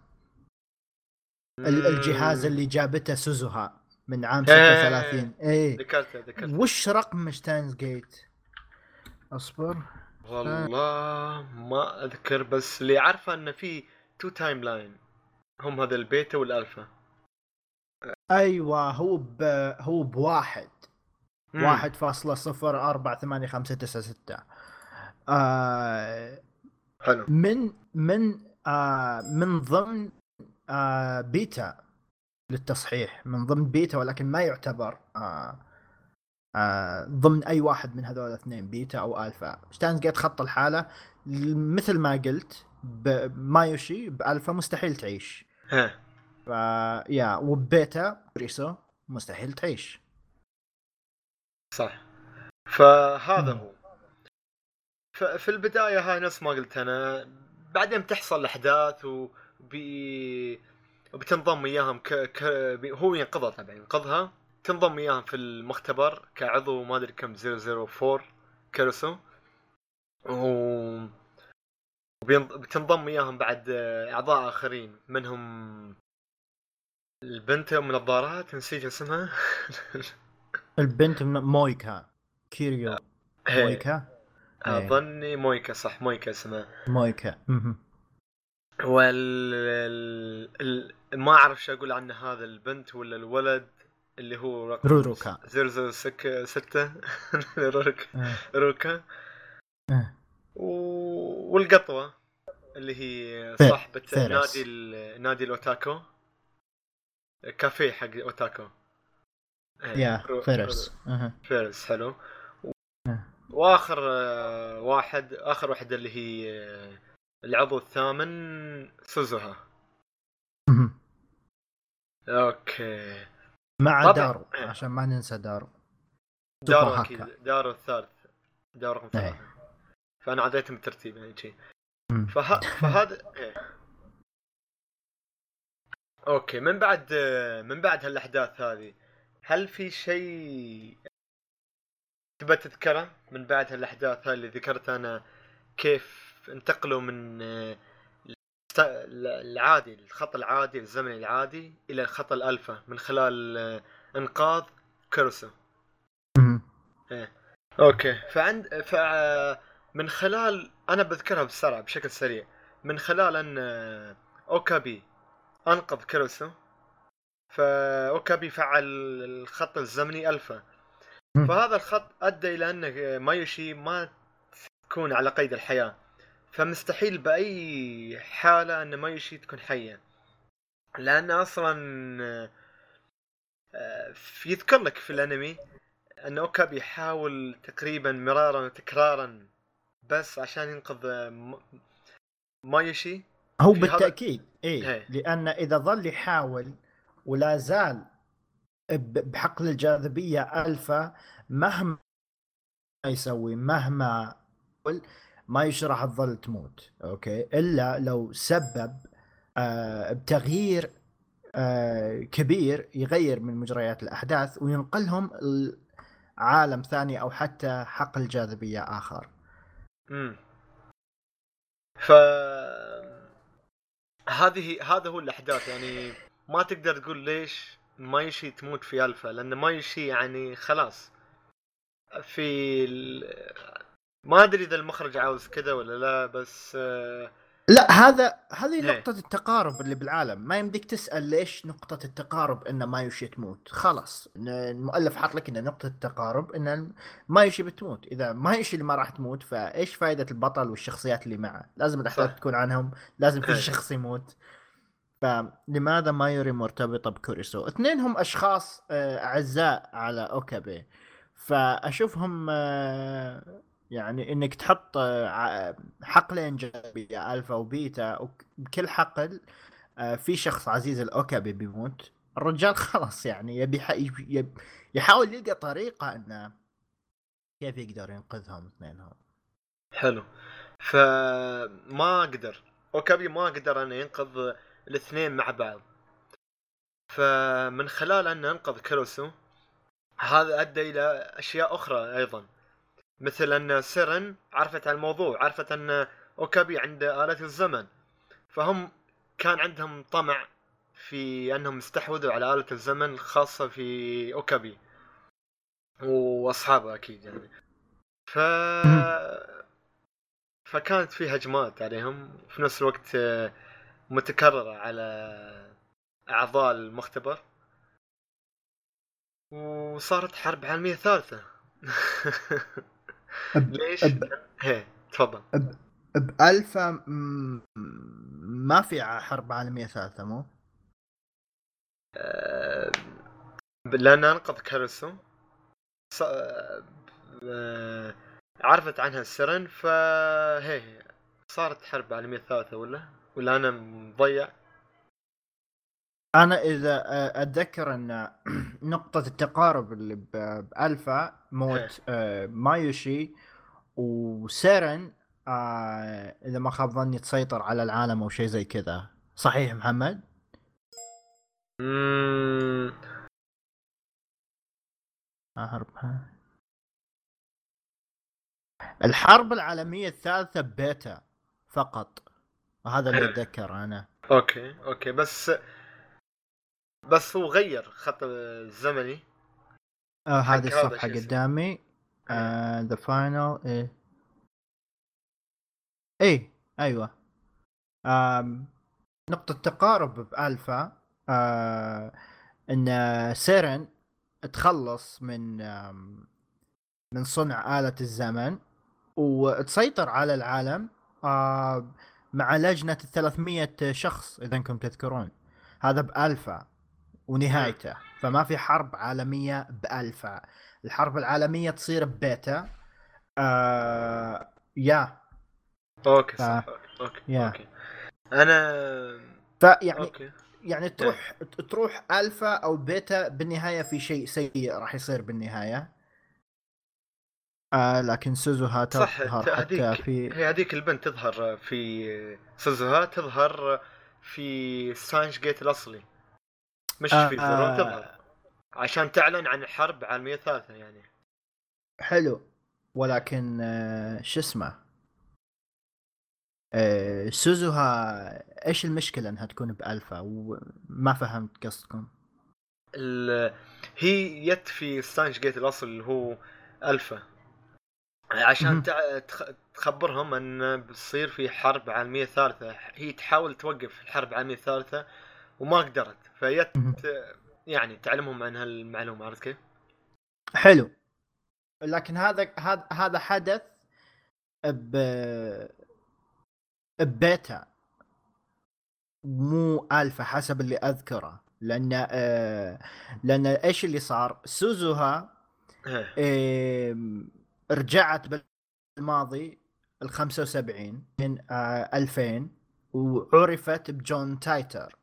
[1.59, 2.45] ال- الجهاز.
[2.45, 4.89] اللي جابته سوزوها من عام إيه.
[4.91, 8.17] 36 إيه ذكرته ذكرته وش رقم Steins;Gate؟
[9.33, 9.83] أصبر
[10.29, 13.85] والله ما أذكر بس اللي عارفه إنه في
[14.19, 14.97] two timeline
[15.61, 16.87] هم هذا ال beta وال alpha
[18.31, 19.43] أيوه هو ب...
[19.81, 20.69] هو بواحد.
[21.55, 21.63] مم.
[21.63, 24.37] واحد فاصلة صفر أربعة ثمانية خمسة تسعة ستة.
[25.29, 26.43] آه
[27.01, 27.25] حلو.
[27.29, 30.11] من من آه من ضمن
[30.71, 31.77] آه بيتا
[32.51, 33.27] للتصحيح.
[33.27, 35.59] من ضمن بيتا ولكن ما يعتبر آه
[36.57, 40.87] آه ضمن أي واحد من هذول الاثنين بيتا أو alpha Steins;Gate خط الحالة.
[41.27, 45.46] مثل ما قلت بمايوشي بالفا مستحيل تعيش.
[45.71, 46.01] ها.
[46.47, 46.49] ف
[47.11, 48.75] yeah و beta كريسو
[49.09, 50.01] مستحيل تعيش.
[51.75, 52.03] صح.
[52.69, 53.53] فهذا.
[53.53, 53.73] هو.
[55.17, 57.29] ففي البداية هاي نفس ما قلت أنا.
[57.75, 60.61] بعدين تحصل الاحداث وبي
[61.13, 62.15] وبتنضم وياهم ك...
[62.15, 62.43] ك...
[62.85, 64.33] هو ينقذها طبعا ينقذها
[64.65, 68.21] تنضم وياهم في المختبر كعضو ما أدري كم 004
[68.73, 69.17] كريسو
[70.29, 71.07] و
[72.25, 75.97] وبتنضم وياهم بعد آه، أعضاء آخرين منهم
[77.23, 79.29] البنت أم نظارات نسيت اسمها
[80.79, 82.07] البنت من مويكا
[82.51, 82.99] كيريو
[83.49, 83.65] هي.
[83.65, 84.09] مويكا
[84.67, 84.87] إيه.
[84.87, 87.39] أظني مويكا صح مويكا اسمها مويكا.
[88.85, 90.51] وال ال...
[91.13, 91.21] ال...
[91.21, 93.69] ما أعرف شو أقول عنه هذا البنت ولا الولد
[94.19, 95.39] اللي هو رقم روروكا.
[95.47, 96.93] 006
[97.59, 98.37] روروكا آه.
[98.55, 99.03] روكا
[99.91, 100.15] آه.
[100.21, 100.26] و...
[100.57, 102.15] والقطوة
[102.77, 104.31] اللي هي صاحبة فيرس.
[104.31, 105.23] نادي ال...
[105.23, 106.01] نادي الأوتاكو
[107.59, 108.69] كافيه حق أوتاكو
[109.83, 110.93] إيه، yeah فيرس.
[111.43, 112.15] فيرس حلو
[113.09, 113.25] آه.
[113.51, 116.99] وآخر آه، واحد آخر واحدة اللي هي آه،
[117.45, 119.57] العضو الثامن سوزوها.
[122.29, 123.27] أوكي
[123.83, 124.13] مع.
[124.13, 124.67] دارو إيه.
[124.67, 125.69] عشان ما ننسى دارو
[126.63, 127.05] دارو.
[127.41, 128.27] دارو الثالث
[128.75, 129.31] دارو رقم إيه.
[129.31, 129.56] ثلاثة
[130.27, 131.55] فأنا عديتهم بالترتيب يعني شي.
[132.29, 132.61] فه...
[132.81, 133.55] فهذا إيه.
[136.29, 137.15] أوكي من بعد
[137.65, 138.95] من بعد هالأحداث هذه
[139.43, 140.97] هل في شيء
[142.39, 145.23] تبى تذكره من بعد هالأحداث هذه اللي ذكرت أنا
[145.77, 147.43] كيف انتقلوا من
[148.79, 153.57] العادي الخط العادي الزمني العادي إلى الخط الألفا من خلال
[154.17, 154.63] إنقاذ
[155.11, 155.51] كيروسو
[156.39, 156.63] مهم.
[157.81, 158.95] أوكي فعند ف
[159.97, 162.47] من خلال أنا بذكرها بسرعة بشكل سريع.
[162.85, 163.59] من خلال أن
[164.49, 165.03] أوكابي
[165.69, 166.51] أنقذ كيروسو.
[167.49, 168.85] فاوكابي فعل
[169.25, 170.63] الخط الزمني ألفا.
[171.49, 174.09] فهذا الخط أدى إلى أن مايوشي ما
[174.89, 175.97] تكون على قيد الحياة.
[176.53, 180.01] فمستحيل بأي حالة أن مايوشي تكون حية.
[180.99, 181.73] لأن أصلا
[183.75, 184.15] آه،
[184.47, 185.57] يذكر لك في الأنمي
[186.25, 189.56] أن أوكابي يحاول تقريبا مرارا وتكرارا
[190.11, 191.59] بس عشان ينقذ م-
[192.65, 193.23] مايوشي
[193.61, 195.07] هو بالتأكيد اي إيه.
[195.09, 196.73] لأن إذا ظل يحاول
[197.27, 198.05] ولا زال
[198.91, 201.15] بحقل الجاذبية ألفا
[201.51, 201.99] مهما
[203.07, 204.35] يسوي مهما
[205.49, 208.97] ما يشرح تظل تموت أوكي إلا لو سبب
[209.57, 210.91] آه بتغيير
[211.55, 215.31] آه كبير يغير من مجريات الأحداث وينقلهم
[216.39, 219.29] لعالم ثاني أو حتى حقل جاذبية آخر
[221.99, 222.13] ف
[224.29, 225.69] هذه هذا هو الأحداث.
[225.69, 226.13] يعني
[226.49, 231.11] ما تقدر تقول ليش مايوشي تموت في الفا لأن مايوشي يعني خلاص
[232.23, 233.25] في ال...
[234.25, 237.31] ما أدري إذا المخرج عاوز كذا ولا لا بس آه،
[237.69, 238.99] لا هذا هذه إيه.
[238.99, 240.41] نقطة التقارب اللي بالعالم.
[240.41, 245.87] ما يمديك تسأل ليش نقطة التقارب إن مايوشي تموت؟ خلاص المؤلف حاط لك إن نقطة
[245.87, 246.93] التقارب إن
[247.29, 248.07] مايوشي بتموت.
[248.07, 252.35] إذا مايوشي اللي ما راح تموت فإيش فائدة البطل والشخصيات اللي معه؟ لازم الأحداث.
[252.35, 253.61] تكون عنهم لازم كل إيه.
[253.61, 254.37] شخص يموت.
[255.21, 260.87] فلماذا مايوري مرتبطة بكوريسو؟ اثنينهم أشخاص آه، أعزاء على أوكابي.
[261.35, 269.41] فأشوفهم آه، يعني إنك تحط آه، حقلين جانبية alpha و beta وك- بكل حقل
[269.99, 273.81] آه، في شخص عزيز الاوكابي بيموت الرجال خلاص يعني يبي
[274.95, 276.53] يحاول يلقى طريقة إنه
[277.61, 279.13] كيف يقدر ينقذهم اثنينهم.
[279.95, 280.25] حلو.
[280.81, 282.63] فما قدر
[282.95, 284.55] اوكابي ما قدر انه ينقذ
[284.89, 285.81] الاثنين مع بعض.
[287.09, 289.31] فمن خلال انه أنقذ كيروسو
[290.19, 292.47] هذا أدى إلى أشياء أخرى أيضا.
[293.21, 296.07] مثل ان سيرن عرفت عن الموضوع عرفت أن
[296.39, 297.87] أوكابي عنده آلة الزمن
[298.49, 298.91] فهم
[299.39, 300.49] كان عندهم طمع
[300.95, 304.79] في أنهم استحوذوا على آلة الزمن الخاصة في أوكابي
[306.03, 307.51] وأصحابه أكيد يعني.
[308.27, 308.39] ف
[310.65, 313.17] فكانت في هجمات عليهم في نفس الوقت
[314.11, 315.77] متكررة على
[316.31, 317.39] أعضاء المختبر.
[319.51, 321.43] وصارت حرب عالمية ثالثة.
[323.57, 324.29] أب- ليش؟ أب-
[324.61, 325.43] هي تفضل
[326.17, 327.61] بالفا م-
[328.67, 330.45] ما في حرب عالمية ثالثة مو؟
[332.17, 332.93] آه،
[333.93, 335.13] لأن أنقذ كارسو
[336.15, 336.23] ص-
[337.43, 338.15] آه،
[338.61, 341.03] عرفت عنها السرن فهي
[341.53, 343.03] صارت حرب عالمية ثالثة ولا؟
[343.37, 344.49] ولا أنا مضيع؟
[346.35, 347.03] أنا إذا
[347.43, 348.31] أتذكر أن
[348.83, 353.35] نقطة التقارب اللي بألفا موت آه، مايوشي
[353.97, 355.13] وسيرن
[356.47, 359.11] إذا ما خاب ظني تسيطر على العالم أو شيء زي كذا.
[359.37, 360.21] صحيح محمد؟
[365.57, 365.87] حرب
[369.05, 371.23] الحرب العالمية الثالثة بيتا
[371.69, 372.23] فقط.
[372.85, 374.09] وهذا اللي اتذكره أنا.
[374.31, 375.13] أوكي أوكي.
[375.13, 375.51] بس
[377.09, 379.19] بس هو غير خط الزمني.
[380.27, 381.79] آه هذه اسمه؟ قدامي.
[382.81, 383.93] the final إيه
[386.21, 387.11] إيه أيوه.
[388.07, 388.67] آم
[389.31, 390.93] نقطة تقارب بألفا
[391.29, 392.13] آه
[392.71, 393.89] إن سيرن
[394.53, 395.57] تخلص من
[397.15, 398.59] من صنع آلة الزمن
[399.17, 400.89] وتسيطر على العالم
[401.25, 401.95] آه
[402.33, 405.31] مع لجنة 300 شخص إذا انكم تذكرون.
[405.81, 406.67] هذا بألفا.
[407.29, 407.95] ونهايته.
[408.21, 410.43] فما في حرب عالمية بألفا
[410.85, 412.69] الحرب العالمية تصير ببيتا.
[413.39, 415.19] آه yeah.
[416.07, 416.65] أوكي ف- صح.
[416.69, 417.47] أوكي أوكي, yeah.
[417.47, 417.67] أوكي.
[418.33, 418.73] أنا
[419.61, 420.31] فيعني أوكي.
[420.63, 421.33] يعني تروح
[421.71, 425.93] تروح الفا أو بيتا بالنهاية في شيء سيء راح يصير بالنهاية.
[427.73, 433.81] آه لكن سوزوها صح تظهر حتى في هي هذيك البنت تظهر في سوزوها تظهر
[434.21, 436.03] في Steins;Gate الأصلي.
[437.01, 437.77] مش آه، في آه.
[437.77, 438.17] تظهر.
[438.75, 441.03] عشان تعلن عن الحرب عالمية ثالثة يعني.
[442.01, 442.41] حلو.
[442.95, 444.79] ولكن آه شو اسمه؟
[446.75, 452.09] آه سوزوها إيش المشكلة إنها تكون بألفا؟ وما فهمت قصدكم.
[452.95, 453.55] ال...
[453.99, 456.37] هي يت في ستانش جيت الأصل اللي هو
[456.85, 457.23] ألفا.
[458.31, 458.83] عشان مهم.
[458.83, 459.19] تع...
[459.19, 459.43] تخ...
[459.75, 465.07] تخبرهم إن بتصير في حرب عالمية ثالثة هي تحاول توقف الحرب العالميه الثالثه
[465.61, 466.26] وما قدرت.
[466.39, 466.69] فيت.
[467.67, 469.57] يعني تعلمهم عن هالمعلومة عرفت كيف؟
[470.55, 470.91] حلو
[471.83, 473.63] لكن هذا هذا هذا حدث
[474.65, 474.97] ب
[476.99, 477.67] ببيتا
[479.25, 482.79] مو الفا حسب اللي أذكره لأن آه
[483.25, 485.33] لأن إيش اللي صار سوزوها
[486.19, 486.97] إيه.
[487.71, 488.27] رجعت
[488.99, 489.59] بالماضي
[490.03, 492.49] ال 75 من آه 2000
[492.93, 494.97] وعرفت بجون تايتر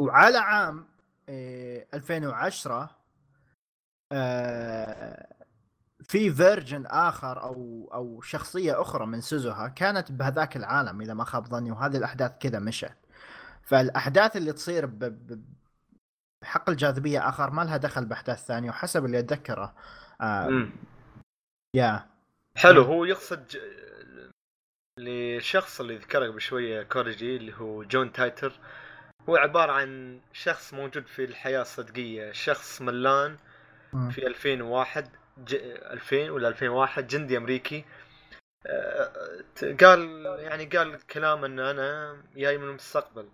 [0.00, 0.86] وعلى عام
[1.28, 2.90] آه 2010
[4.12, 5.34] آه
[6.02, 11.46] في version آخر أو أو شخصية أخرى من سوزوها كانت بهذاك العالم إذا ما خاب
[11.46, 12.96] ظني وهذه الأحداث كذا مشت
[13.62, 14.86] فالأحداث اللي تصير
[16.42, 19.74] بحقل الجاذبية آخر ما لها دخل بأحداث ثانية وحسب اللي أتذكره
[20.20, 20.68] آه.
[21.74, 22.06] يا
[22.56, 23.56] حلو هو يقصد.
[24.98, 28.52] للشخص اللي ذكره قبل شوية كوريجي اللي هو جون تايتر.
[29.28, 33.36] هو عبارة عن شخص موجود في الحياة الصدقية شخص ملان.
[34.10, 35.08] في 2001
[35.38, 35.54] ج...
[35.54, 37.84] 2000 ولا 2001 جندي أمريكي.
[38.66, 39.12] آه،
[39.80, 43.28] قال يعني قال كلام إن أنا جاي من المستقبل.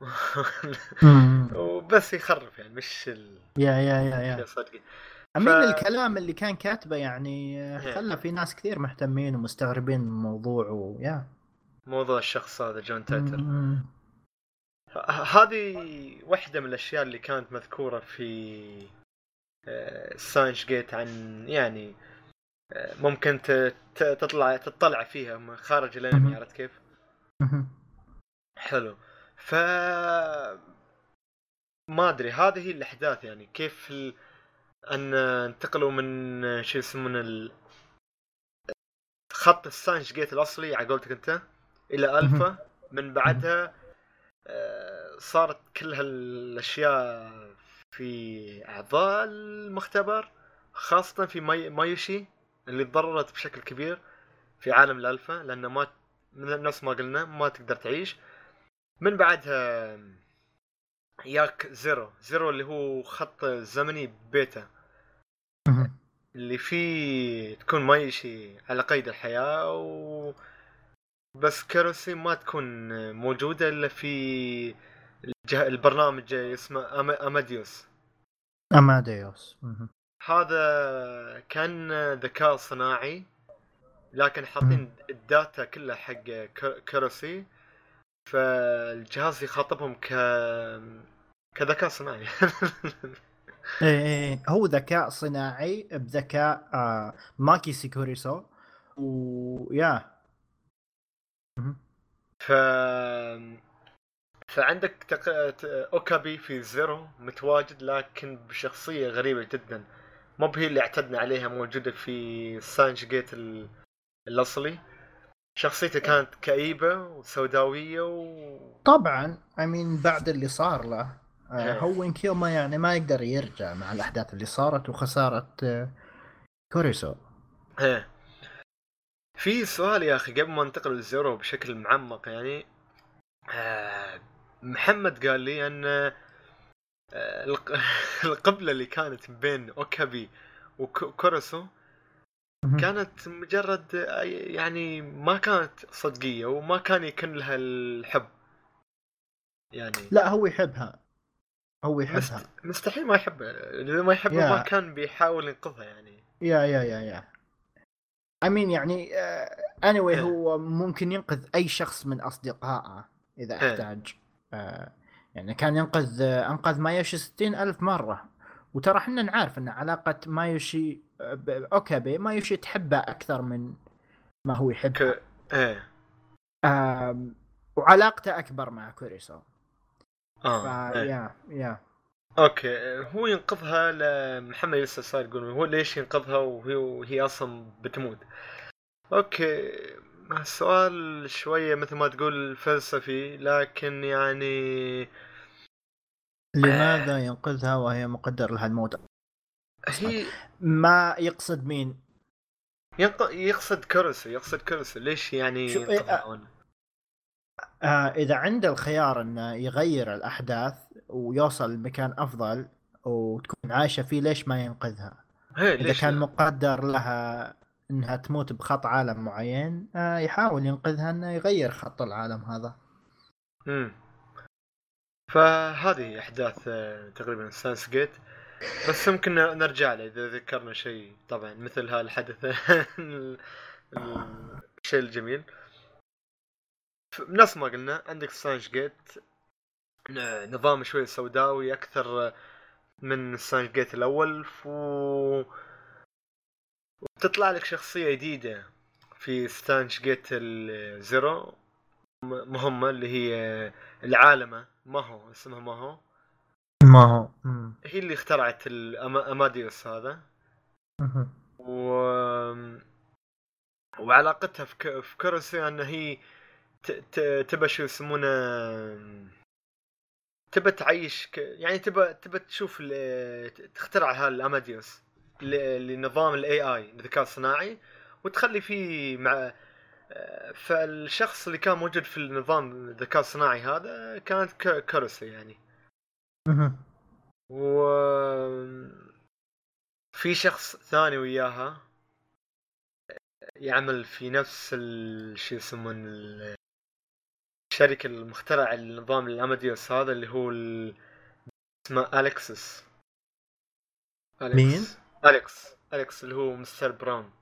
[1.54, 3.38] وبس يخرف يعني مش ال...
[3.58, 4.44] يا يا يا يا.
[4.44, 4.80] صدقي
[5.36, 7.94] امين ف- الكلام اللي كان كاتبه يعني آه، إيه.
[7.94, 11.26] خلى في ناس كثير مهتمين ومستغربين من الموضوع ويا
[11.86, 13.36] موضوع الشخص هذا جون تايتر.
[14.92, 15.76] ه- هذه
[16.26, 18.88] واحدة من الأشياء اللي كانت مذكورة في
[20.16, 21.08] Steins Gate عن
[21.48, 21.94] يعني
[22.72, 23.40] آه، ممكن
[23.94, 26.34] تطلع تطلع فيها من خارج الأنمي.
[26.36, 26.80] عرفت كيف؟
[28.58, 28.96] حلو
[29.36, 29.54] ف
[31.90, 34.14] ما أدري هذه هي الأحداث يعني كيف ال...
[34.90, 37.52] أن انتقلوا من شو يسمونه ال...
[39.32, 41.40] خط ال Steins Gate الأصلي على قولتك أنت
[41.90, 42.56] إلى ألفا.
[42.92, 43.74] من بعدها
[44.46, 47.32] آه، صارت كل هالأشياء
[47.90, 50.30] في أعضاء المختبر
[50.72, 51.70] خاصة في ماي...
[51.70, 52.24] مايوري
[52.68, 53.98] اللي تضررت بشكل كبير
[54.60, 55.86] في عالم الألفا لأنه ما
[56.32, 58.16] من نفس ما قلنا ما تقدر تعيش.
[59.00, 59.98] من بعدها
[61.24, 64.68] ياك Zero Zero اللي هو خط زمني بيتا.
[66.36, 70.32] اللي فيه تكون مايوري على قيد الحياة و
[71.36, 72.66] بس كوريسو ما تكون
[73.12, 74.74] موجودة إلا في
[75.24, 75.66] الجه...
[75.66, 77.10] البرنامج اسمه أم...
[77.10, 77.86] أماديوس.
[78.74, 79.56] أماديوس.
[79.62, 79.88] مهم.
[80.26, 83.22] هذا كان ذكاء صناعي
[84.12, 86.24] لكن حاطين ال data كلها حق
[86.86, 87.44] كوريسو
[88.30, 90.08] فالجهاز يخاطبهم ك
[91.54, 92.26] كذكاء صناعي.
[93.82, 98.42] إيه إيه، هو ذكاء صناعي بذكاء آه ماكيسي كوريسو.
[98.96, 100.14] ويا.
[102.40, 102.52] ف
[104.48, 105.22] فعندك تق...
[105.64, 109.84] أوكابي في Zero متواجد لكن بشخصية غريبة جدا.
[110.38, 113.68] مو بهي اللي اعتدنا عليها موجودة في Steins Gate ال...
[114.28, 114.78] الأصلي.
[115.58, 121.23] شخصيته كانت كئيبة وسوداوية و طبعا امين بعد اللي صار له.
[121.54, 121.78] آه إيه.
[121.78, 125.88] هو كيوما يعني ما يقدر يرجع مع الأحداث اللي صارت وخسارة آه
[126.72, 127.14] كوريسو
[127.80, 128.08] إيه.
[129.38, 132.66] في سؤال يا أخي قبل ما ننتقل لل Zero بشكل معمق يعني
[133.54, 134.20] آه،
[134.62, 136.12] محمد قال لي أن
[137.14, 137.80] الق-
[138.24, 140.28] القبلة اللي كانت بين أوكابي
[140.78, 141.66] وكورسو
[142.80, 143.94] كانت مجرد
[144.46, 148.26] يعني ما كانت صدقية وما كان يكن لها الحب.
[149.72, 151.03] يعني لا هو يحبها.
[151.84, 152.18] هو يحبها.
[152.18, 152.48] مست...
[152.64, 154.50] مستحيل ما يحبها إذا ما يحبها يا.
[154.50, 156.24] ما كان بيحاول ينقذها يعني.
[156.40, 157.24] يا يا يا يا.
[158.44, 160.20] I mean يعني آه anyway إيه.
[160.20, 163.72] هو ممكن ينقذ أي شخص من أصدقائه إذا إيه.
[163.72, 164.16] احتاج.
[164.52, 164.92] آه
[165.34, 168.24] يعني كان ينقذ آه أنقذ مايوري ستين ألف مرة.
[168.74, 171.02] وترى إحنا نعرف إن علاقة مايوري
[171.72, 173.74] اوكابي مايوري تحبه أكثر من
[174.46, 175.22] ما هو يحبها ك...
[175.52, 175.90] إيه.
[177.76, 179.40] وعلاقته أكبر مع كوريسو.
[180.44, 180.92] آه إيه.
[180.92, 181.80] فيا يا.
[182.38, 188.18] okay هو ينقذها لمحمد لسه صار يقول هو ليش ينقذها وهي وهي أصلا بتموت.
[189.12, 189.70] أوكي
[190.30, 195.08] السؤال شوية مثل ما تقول فلسفي لكن يعني
[196.56, 199.00] لماذا ينقذها وهي مقدر لها الموت؟
[199.88, 200.26] هي
[200.60, 202.00] ما يقصد مين؟
[202.98, 203.22] ينق...
[203.30, 206.46] يقصد كرسي يقصد كرسي ليش يعني شو- ينقذها إيه، هنا؟
[207.60, 207.73] آه
[208.16, 210.74] إذا عنده الخيار إنه يغير الأحداث
[211.08, 212.68] ويوصل لمكان أفضل
[213.04, 215.24] وتكون عايشة فيه ليش ما ينقذها؟
[215.56, 217.54] هي إذا كان؟ مقدر لها
[217.90, 222.76] إنها تموت بخط عالم معين آه يحاول ينقذها إنه يغير خط العالم هذا.
[223.68, 223.92] امم
[225.32, 228.10] فهذه أحداث آه، تقريبا سانس جيت
[228.88, 232.44] بس يمكن نرجع له إذا ذكرنا شيء طبعا مثل هالحدث
[232.98, 233.38] ال-
[233.96, 235.42] ال- الشيء الجميل
[237.20, 239.12] نفس ما قلنا عندك سانش جيت
[240.50, 242.32] نظام شوي سوداوي أكثر
[243.02, 244.66] من Steins Gate الأول ف
[247.02, 248.64] وتطلع لك شخصية جديدة
[249.16, 251.54] في Steins Gate ال Zero.
[252.24, 253.72] م- مهمة اللي هي
[254.04, 255.98] العالمة ما هو اسمها ما هو
[256.84, 257.28] ما هو
[257.84, 260.20] هي اللي اخترعت الاماديوس هذا.
[261.58, 261.72] و...
[263.98, 265.00] وعلاقتها في, ك...
[265.00, 266.18] في كوريسو إن هي.
[267.48, 268.28] تبى شو يسمونه
[270.52, 271.38] تبى تعيش ك...
[271.38, 273.72] يعني تبى تبى تشوف ال...
[273.74, 275.02] تخترع هالأماديوس
[275.42, 275.50] ل...
[275.86, 277.78] لنظام ال AI الذكاء الصناعي
[278.24, 279.52] وتخلي فيه مع
[280.54, 284.84] فالشخص اللي كان موجود في النظام الذكاء الصناعي هذا كانت ك...
[284.84, 285.58] كوريسو يعني.
[287.50, 287.84] و
[290.16, 291.80] في شخص ثاني وياها
[293.56, 295.38] يعمل في نفس ال...
[295.38, 296.54] شو يسمون ال-
[297.74, 300.94] الشركة المخترع النظام الأماديوس هذا اللي هو ال...
[301.86, 302.84] اسمه أليكسس.
[304.42, 304.56] أليكس.
[304.56, 304.82] مين؟
[305.24, 305.74] أليكس.
[305.92, 307.32] أليكس اللي هو مستر براون.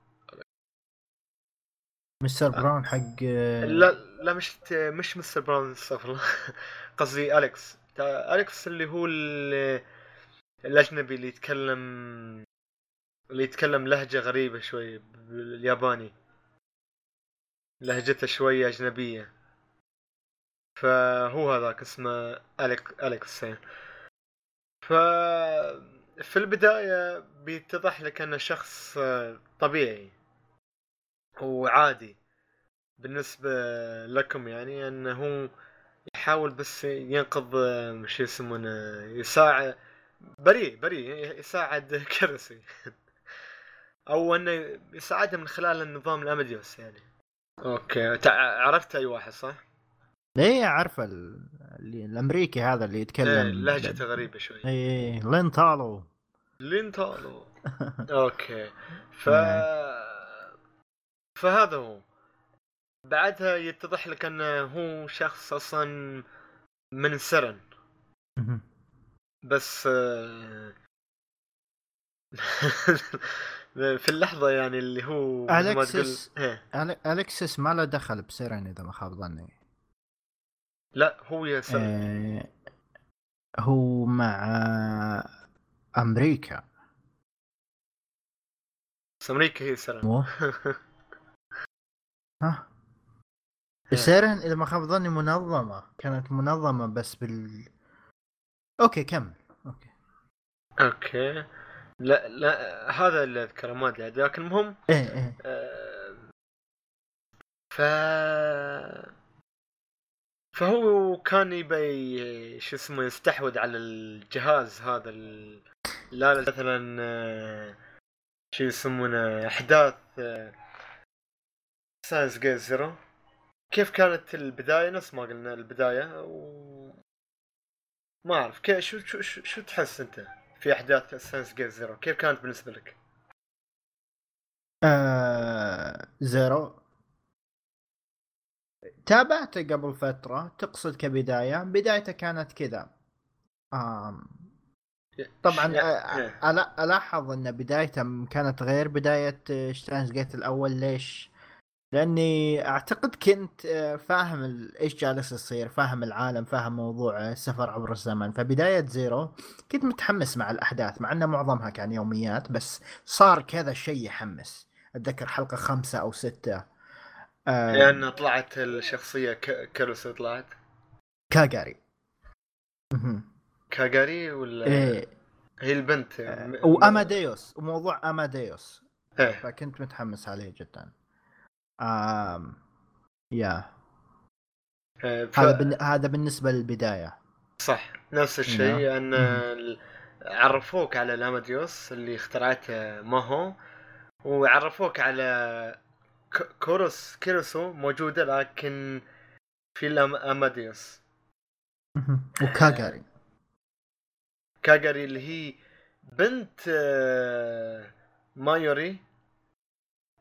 [2.23, 3.91] مستر براون حق لا
[4.23, 6.21] لا مش مش مستر براون استغفر الله.
[6.97, 7.77] قصدي أليكس.
[7.99, 9.81] أليكس اللي هو ال...
[10.65, 11.79] الأجنبي اللي يتكلم
[13.31, 16.13] اللي يتكلم لهجة غريبة شوي بالياباني
[17.81, 19.42] لهجته شوية أجنبية.
[20.75, 23.45] فهو هذاك اسمه أليك أليكس.
[24.81, 24.93] ف
[26.21, 28.99] في البداية بيتضح لك أنه شخص
[29.59, 30.11] طبيعي
[31.41, 32.17] وعادي
[32.97, 33.49] بالنسبة
[34.05, 35.49] لكم يعني أنه هو
[36.15, 37.51] يحاول بس ينقذ
[38.05, 39.75] شو يسمونه يساعد
[40.39, 42.61] بريء بريء يساعد كرسي
[44.09, 46.99] أو أنه يساعده من خلال النظام الاماديوس يعني
[47.65, 49.55] أوكي عرفت أي واحد صح؟
[50.39, 51.09] إيه عارفه
[51.79, 54.65] الأمريكي هذا اللي إيه، يتكلم لهجته غريبة شوي.
[54.65, 56.01] إيه لين طالوا
[56.59, 57.45] لينتالو
[58.21, 58.69] أوكي.
[59.11, 59.61] ف نعم.
[61.39, 62.01] فهذا هو.
[63.07, 66.23] بعدها يتضح لك إنه هو شخص أصلا
[66.93, 67.59] من سرن.
[69.45, 70.73] بس آه،
[73.97, 76.31] في اللحظة يعني اللي هو تقول أليكسس.
[76.37, 76.63] إيه.
[77.05, 79.62] الكسس ما له دخل ب SERN إذا ما خاب ظني.
[80.93, 82.53] لا هو يا إيه
[83.59, 84.43] هو مع
[85.97, 86.63] أمريكا.
[89.21, 90.19] بس أمريكا هي مو؟
[92.43, 92.67] ها؟
[93.91, 93.97] إيه.
[93.97, 95.83] SERN إذا ما خاب ظني منظمة.
[95.97, 97.69] كانت منظمة بس بال
[98.81, 99.33] okay كمل.
[99.65, 99.89] okay.
[100.81, 101.45] okay.
[101.99, 105.37] لا لا هذا اللي أذكره ما أدري لكن المهم إيه إيه.
[105.45, 106.15] آه،
[107.73, 107.81] ف
[110.53, 115.11] فهو كان يبي شو اسمه يستحوذ على الجهاز هذا
[116.11, 117.75] لا مثلا آه،
[118.55, 119.95] شو يسمونه أحداث
[122.05, 122.95] Steins;Gate Zero
[123.73, 126.93] كيف كانت البداية؟ نفس ما قلنا البداية و
[128.27, 130.27] ما أعرف كيف شو شو شو, شو تحس أنت
[130.59, 132.97] في أحداث Steins;Gate Zero كيف كانت بالنسبة لك؟
[134.83, 136.82] آه Zero
[139.05, 142.89] تابعته قبل فترة تقصد كبداية؟ بدايته كانت كذا.
[143.73, 144.27] آم.
[145.43, 149.41] طبعا آه، ألا- ألاحظ إن بدايته كانت غير بداية
[149.71, 150.71] Steins;Gate الأول.
[150.71, 151.31] ليش؟
[151.91, 158.31] لأني أعتقد كنت آه، فاهم إيش جالس يصير فاهم العالم فاهم موضوع السفر عبر الزمن.
[158.31, 159.31] فبداية Zero
[159.71, 164.67] كنت متحمس مع الأحداث مع إن معظمها كان يوميات بس صار كذا شيء يحمس.
[164.95, 166.72] أتذكر حلقة خمسة أو ستة.
[167.47, 170.45] آه، لأن طلعت الشخصية ك- كيروسو طلعت.
[171.33, 171.75] كاغاري.
[173.71, 175.07] كاغاري ولا إيه.
[175.59, 178.83] هي البنت آه، م- واماديوس وموضوع أماديوس.
[179.19, 179.31] إيه.
[179.31, 180.91] فكنت متحمس عليه جدا.
[181.81, 182.55] آم
[183.31, 183.69] يا.
[185.03, 185.39] إيه، ف...
[185.39, 185.81] هذا بن...
[185.81, 187.17] هذا بالنسبة للبداية.
[187.61, 189.13] صح نفس الشيء نعم.
[189.13, 189.77] أن
[190.25, 193.53] عرفوك على الأماديوس اللي اخترعته ماهو
[194.25, 195.79] وعرفوك على
[196.59, 199.01] كوروس كيروسو موجودة لكن
[199.77, 201.01] في اماديوس
[202.41, 203.03] وكاغاري.
[204.63, 205.53] كاغاري اللي هي
[206.03, 207.85] بنت آه،
[208.35, 208.97] مايوري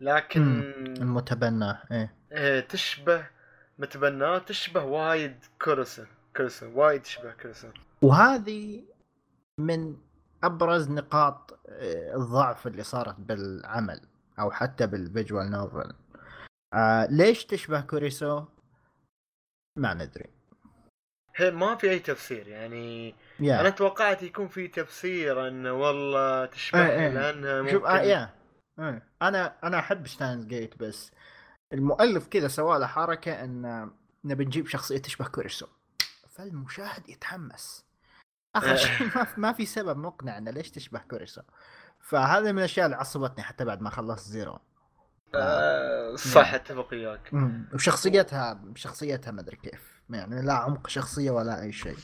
[0.01, 0.61] لكن
[0.99, 2.15] المتبنى إيه.
[2.33, 3.27] آه، تشبه
[3.79, 6.05] متبناه تشبه وايد كوريسو
[6.37, 7.68] كوريسو وايد تشبه كوريسو
[8.03, 8.85] وهذه
[9.59, 9.97] من
[10.45, 14.01] أبرز نقاط آه، الضعف اللي صارت بالعمل
[14.39, 15.93] أو حتى بال visual novel.
[16.73, 18.45] آه ليش تشبه كوريسو؟
[19.79, 20.31] ما ندري.
[21.37, 23.61] هي ما في أي تفسير يعني yeah.
[23.61, 27.09] أنا توقعت يكون في تفسير إنه والله تشبه إيه، إيه.
[27.09, 28.09] لانها شوف آه ممكن.
[28.09, 28.35] yeah.
[28.79, 29.09] إيه.
[29.23, 31.12] أنا أنا أحب Steins;Gate بس
[31.73, 33.91] المؤلف كذا سوى له حركة إن
[34.25, 35.66] نبي نجيب شخصية تشبه كوريسو.
[36.31, 37.87] فالمشاهد يتحمس.
[38.57, 41.43] آخر شيء ما في, ما في سبب مقنع إنه ليش تشبه كوريسو.
[42.01, 44.59] فهذا من الأشياء اللي عصبتني حتى بعد ما خلصت Zero
[45.35, 46.55] آه صح نعم.
[46.55, 47.30] اتفق وياك.
[47.74, 50.03] وشخصيتها شخصيتها ما أدري كيف.
[50.11, 51.97] يعني لا عمق شخصية ولا أي شيء.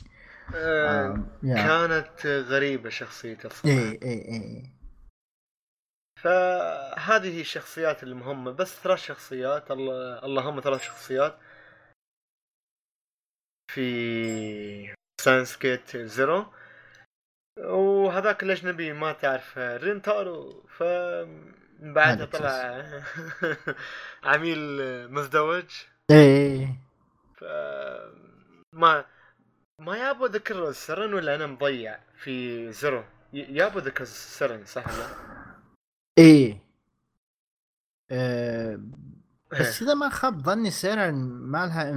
[0.55, 1.55] آه yeah.
[1.55, 4.73] كانت غريبة شخصيته الصراحه اي اي اي
[6.23, 9.71] فهذه هي الشخصيات المهمة بس ثلاث شخصيات.
[9.71, 11.39] الله اللهم ثلاث شخصيات.
[13.71, 16.53] في Steins;Gate Zero
[17.59, 20.63] وهذاك الأجنبي ما تعرف رينتارو.
[20.69, 20.83] ف
[21.79, 22.85] بعدها طلع
[24.35, 24.59] عميل
[25.13, 25.65] مزدوج.
[26.11, 26.69] اي
[27.37, 27.45] ف
[28.73, 29.05] ما
[29.81, 34.65] ما يابو ذكر ال SERN ولا أنا مضيع في Zero ي- يابو ذكر ال SERN
[34.65, 35.07] صح ولا؟
[36.19, 36.61] اي
[38.11, 38.81] آه،
[39.53, 41.93] بس إذا ما خاب ظني SERN ما لها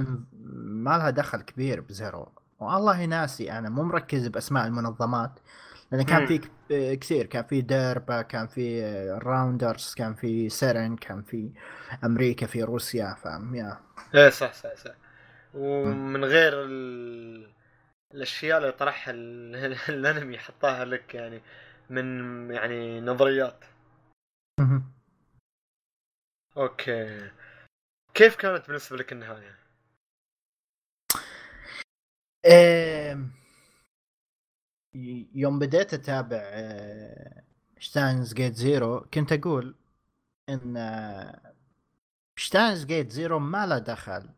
[0.64, 5.38] ما لها دخل كبير ب Zero والله ناسي أنا مو مركز بأسماء المنظمات.
[5.92, 6.26] لأن كان.
[6.26, 8.82] في كثير كان في DURPA كان في
[9.22, 11.50] Rounders كان في SERN كان في
[12.04, 13.80] أمريكا في روسيا فاهم؟ yeah.
[14.14, 14.94] إيه صح صح صح.
[15.54, 17.52] ومن غير ال...
[18.14, 19.56] الأشياء اللي طرحها ال...
[19.88, 21.40] الأنمي حطاها لك يعني
[21.90, 23.64] من يعني نظريات.
[26.56, 27.30] okay.
[28.14, 29.58] كيف كانت بالنسبة لك النهاية؟
[34.94, 36.42] يوم بديت أتابع
[37.78, 39.74] Steins;Gate Zero كنت أقول
[40.48, 40.78] إن
[42.36, 44.28] Steins;Gate Zero ما له دخل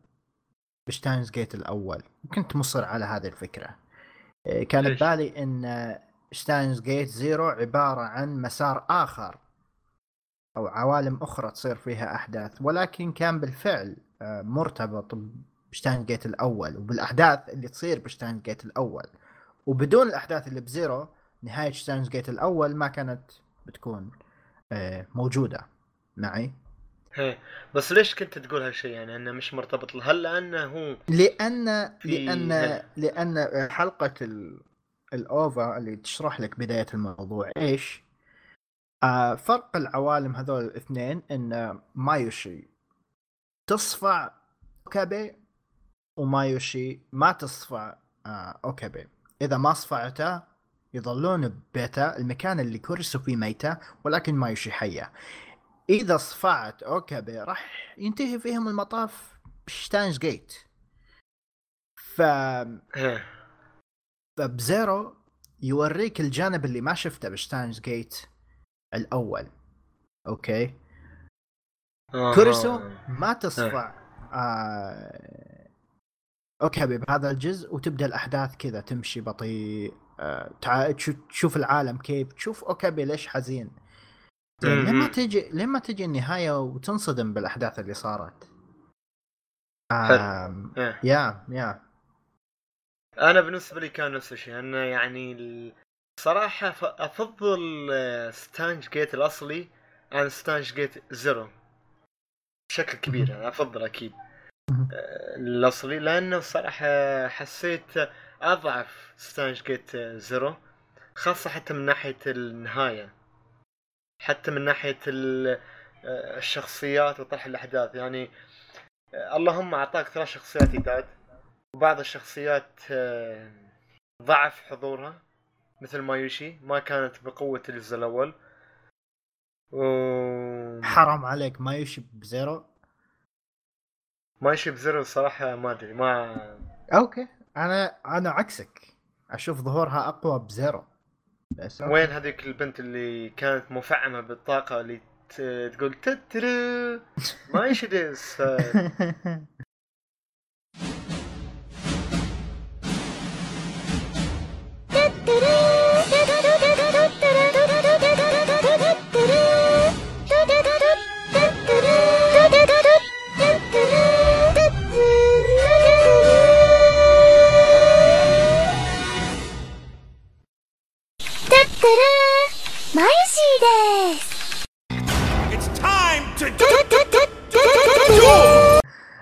[0.87, 2.03] ب Steins;Gate الأول.
[2.33, 3.75] كنت مصر على هذه الفكرة.
[4.47, 5.95] آه، كان؟ ببالي إن
[6.31, 9.37] Steins;Gate Zero عبارة عن مسار آخر
[10.57, 12.61] أو عوالم أخرى تصير فيها أحداث.
[12.61, 15.17] ولكن كان بالفعل آه، مرتبط
[15.71, 19.05] ب Steins;Gate الأول وبالأحداث اللي تصير ب Steins;Gate الأول.
[19.65, 21.07] وبدون الأحداث اللي ب Zero
[21.43, 23.31] نهاية Steins;Gate الأول ما كانت
[23.65, 24.11] بتكون
[24.71, 25.67] آه، موجودة
[26.17, 26.53] معي
[27.13, 27.37] هي.
[27.75, 31.65] بس ليش كنت تقول هالشيء يعني إنه مش مرتبط هل لأنه هو لأن
[32.05, 34.61] لأن لأن حلقة ال...
[35.13, 38.03] ال OVA اللي تشرح لك بداية الموضوع إيش؟
[39.03, 42.67] آه فرق العوالم هذول الاثنين إن مايوشي
[43.67, 44.31] تصفع
[44.87, 45.35] أوكابي
[46.17, 49.07] ومايوشي ما تصفع آه أوكابي
[49.41, 50.41] إذا ما صفعته
[50.93, 55.11] يظلون ببيته المكان اللي كوريسو فيه ميتة ولكن مايوشي حية.
[55.89, 60.53] إذا صفعت اوكابي راح ينتهي فيهم المطاف ب Steins;Gate.
[61.97, 62.21] ف
[62.95, 63.23] هي.
[64.37, 65.15] فب Zero
[65.61, 68.15] يوريك الجانب اللي ما شفته ب Steins;Gate
[68.93, 69.47] الأول.
[70.27, 70.73] okay.
[72.11, 73.93] كوريسو ما تصفع
[74.33, 75.54] آه...
[76.61, 80.51] اوكابي بهذا الجزء وتبدأ الأحداث كذا تمشي بطيء آه...
[80.61, 80.91] تع...
[80.91, 81.17] تشوف-
[81.57, 83.71] العالم كيف تشوف اوكابي ليش حزين
[84.61, 85.07] زين لما.
[85.07, 88.49] تجي لما تجي النهاية وتنصدم بالأحداث اللي صارت.
[89.91, 90.73] آم...
[90.77, 90.99] إيه.
[91.03, 91.81] yeah yeah
[93.21, 95.73] أنا بالنسبة لي كان نفس الشيء أنا يعني
[96.71, 99.67] ف- أفضل آه، Steins;Gate الأصلي
[100.11, 101.47] عن Steins;Gate Zero
[102.69, 104.11] بشكل كبير أنا أفضل أكيد.
[104.13, 104.24] آه،
[105.37, 107.97] الاصلي لأنه صراحة حسيت
[108.41, 110.55] أضعف Steins Gate Zero
[111.15, 113.13] خاصة حتى من ناحية النهاية.
[114.21, 117.95] حتى من ناحية آه، الشخصيات وطرح الأحداث.
[117.95, 118.29] يعني
[119.13, 121.05] آه، اللهم أعطاك ثلاث شخصيات جداد
[121.75, 123.51] وبعض الشخصيات آه،
[124.23, 125.21] ضعف حضورها
[125.81, 126.57] مثل مايوشي.
[126.61, 128.33] ما كانت بقوة الجزء الأول.
[129.71, 129.81] و...
[130.81, 131.61] حرام عليك.
[131.61, 132.65] مايوشي ب Zero.
[134.41, 136.35] مايوشي ب Zero صراحة ما أدري ما
[136.93, 137.27] okay
[137.57, 138.81] أنا أنا عكسك
[139.31, 140.83] أشوف ظهورها أقوى ب Zero
[141.51, 141.93] بس okay.
[141.93, 145.01] وين هذيك البنت اللي كانت مفعمة بالطاقة اللي.
[145.73, 146.99] تقول トゥットゥルー
[147.53, 148.41] مايوشي です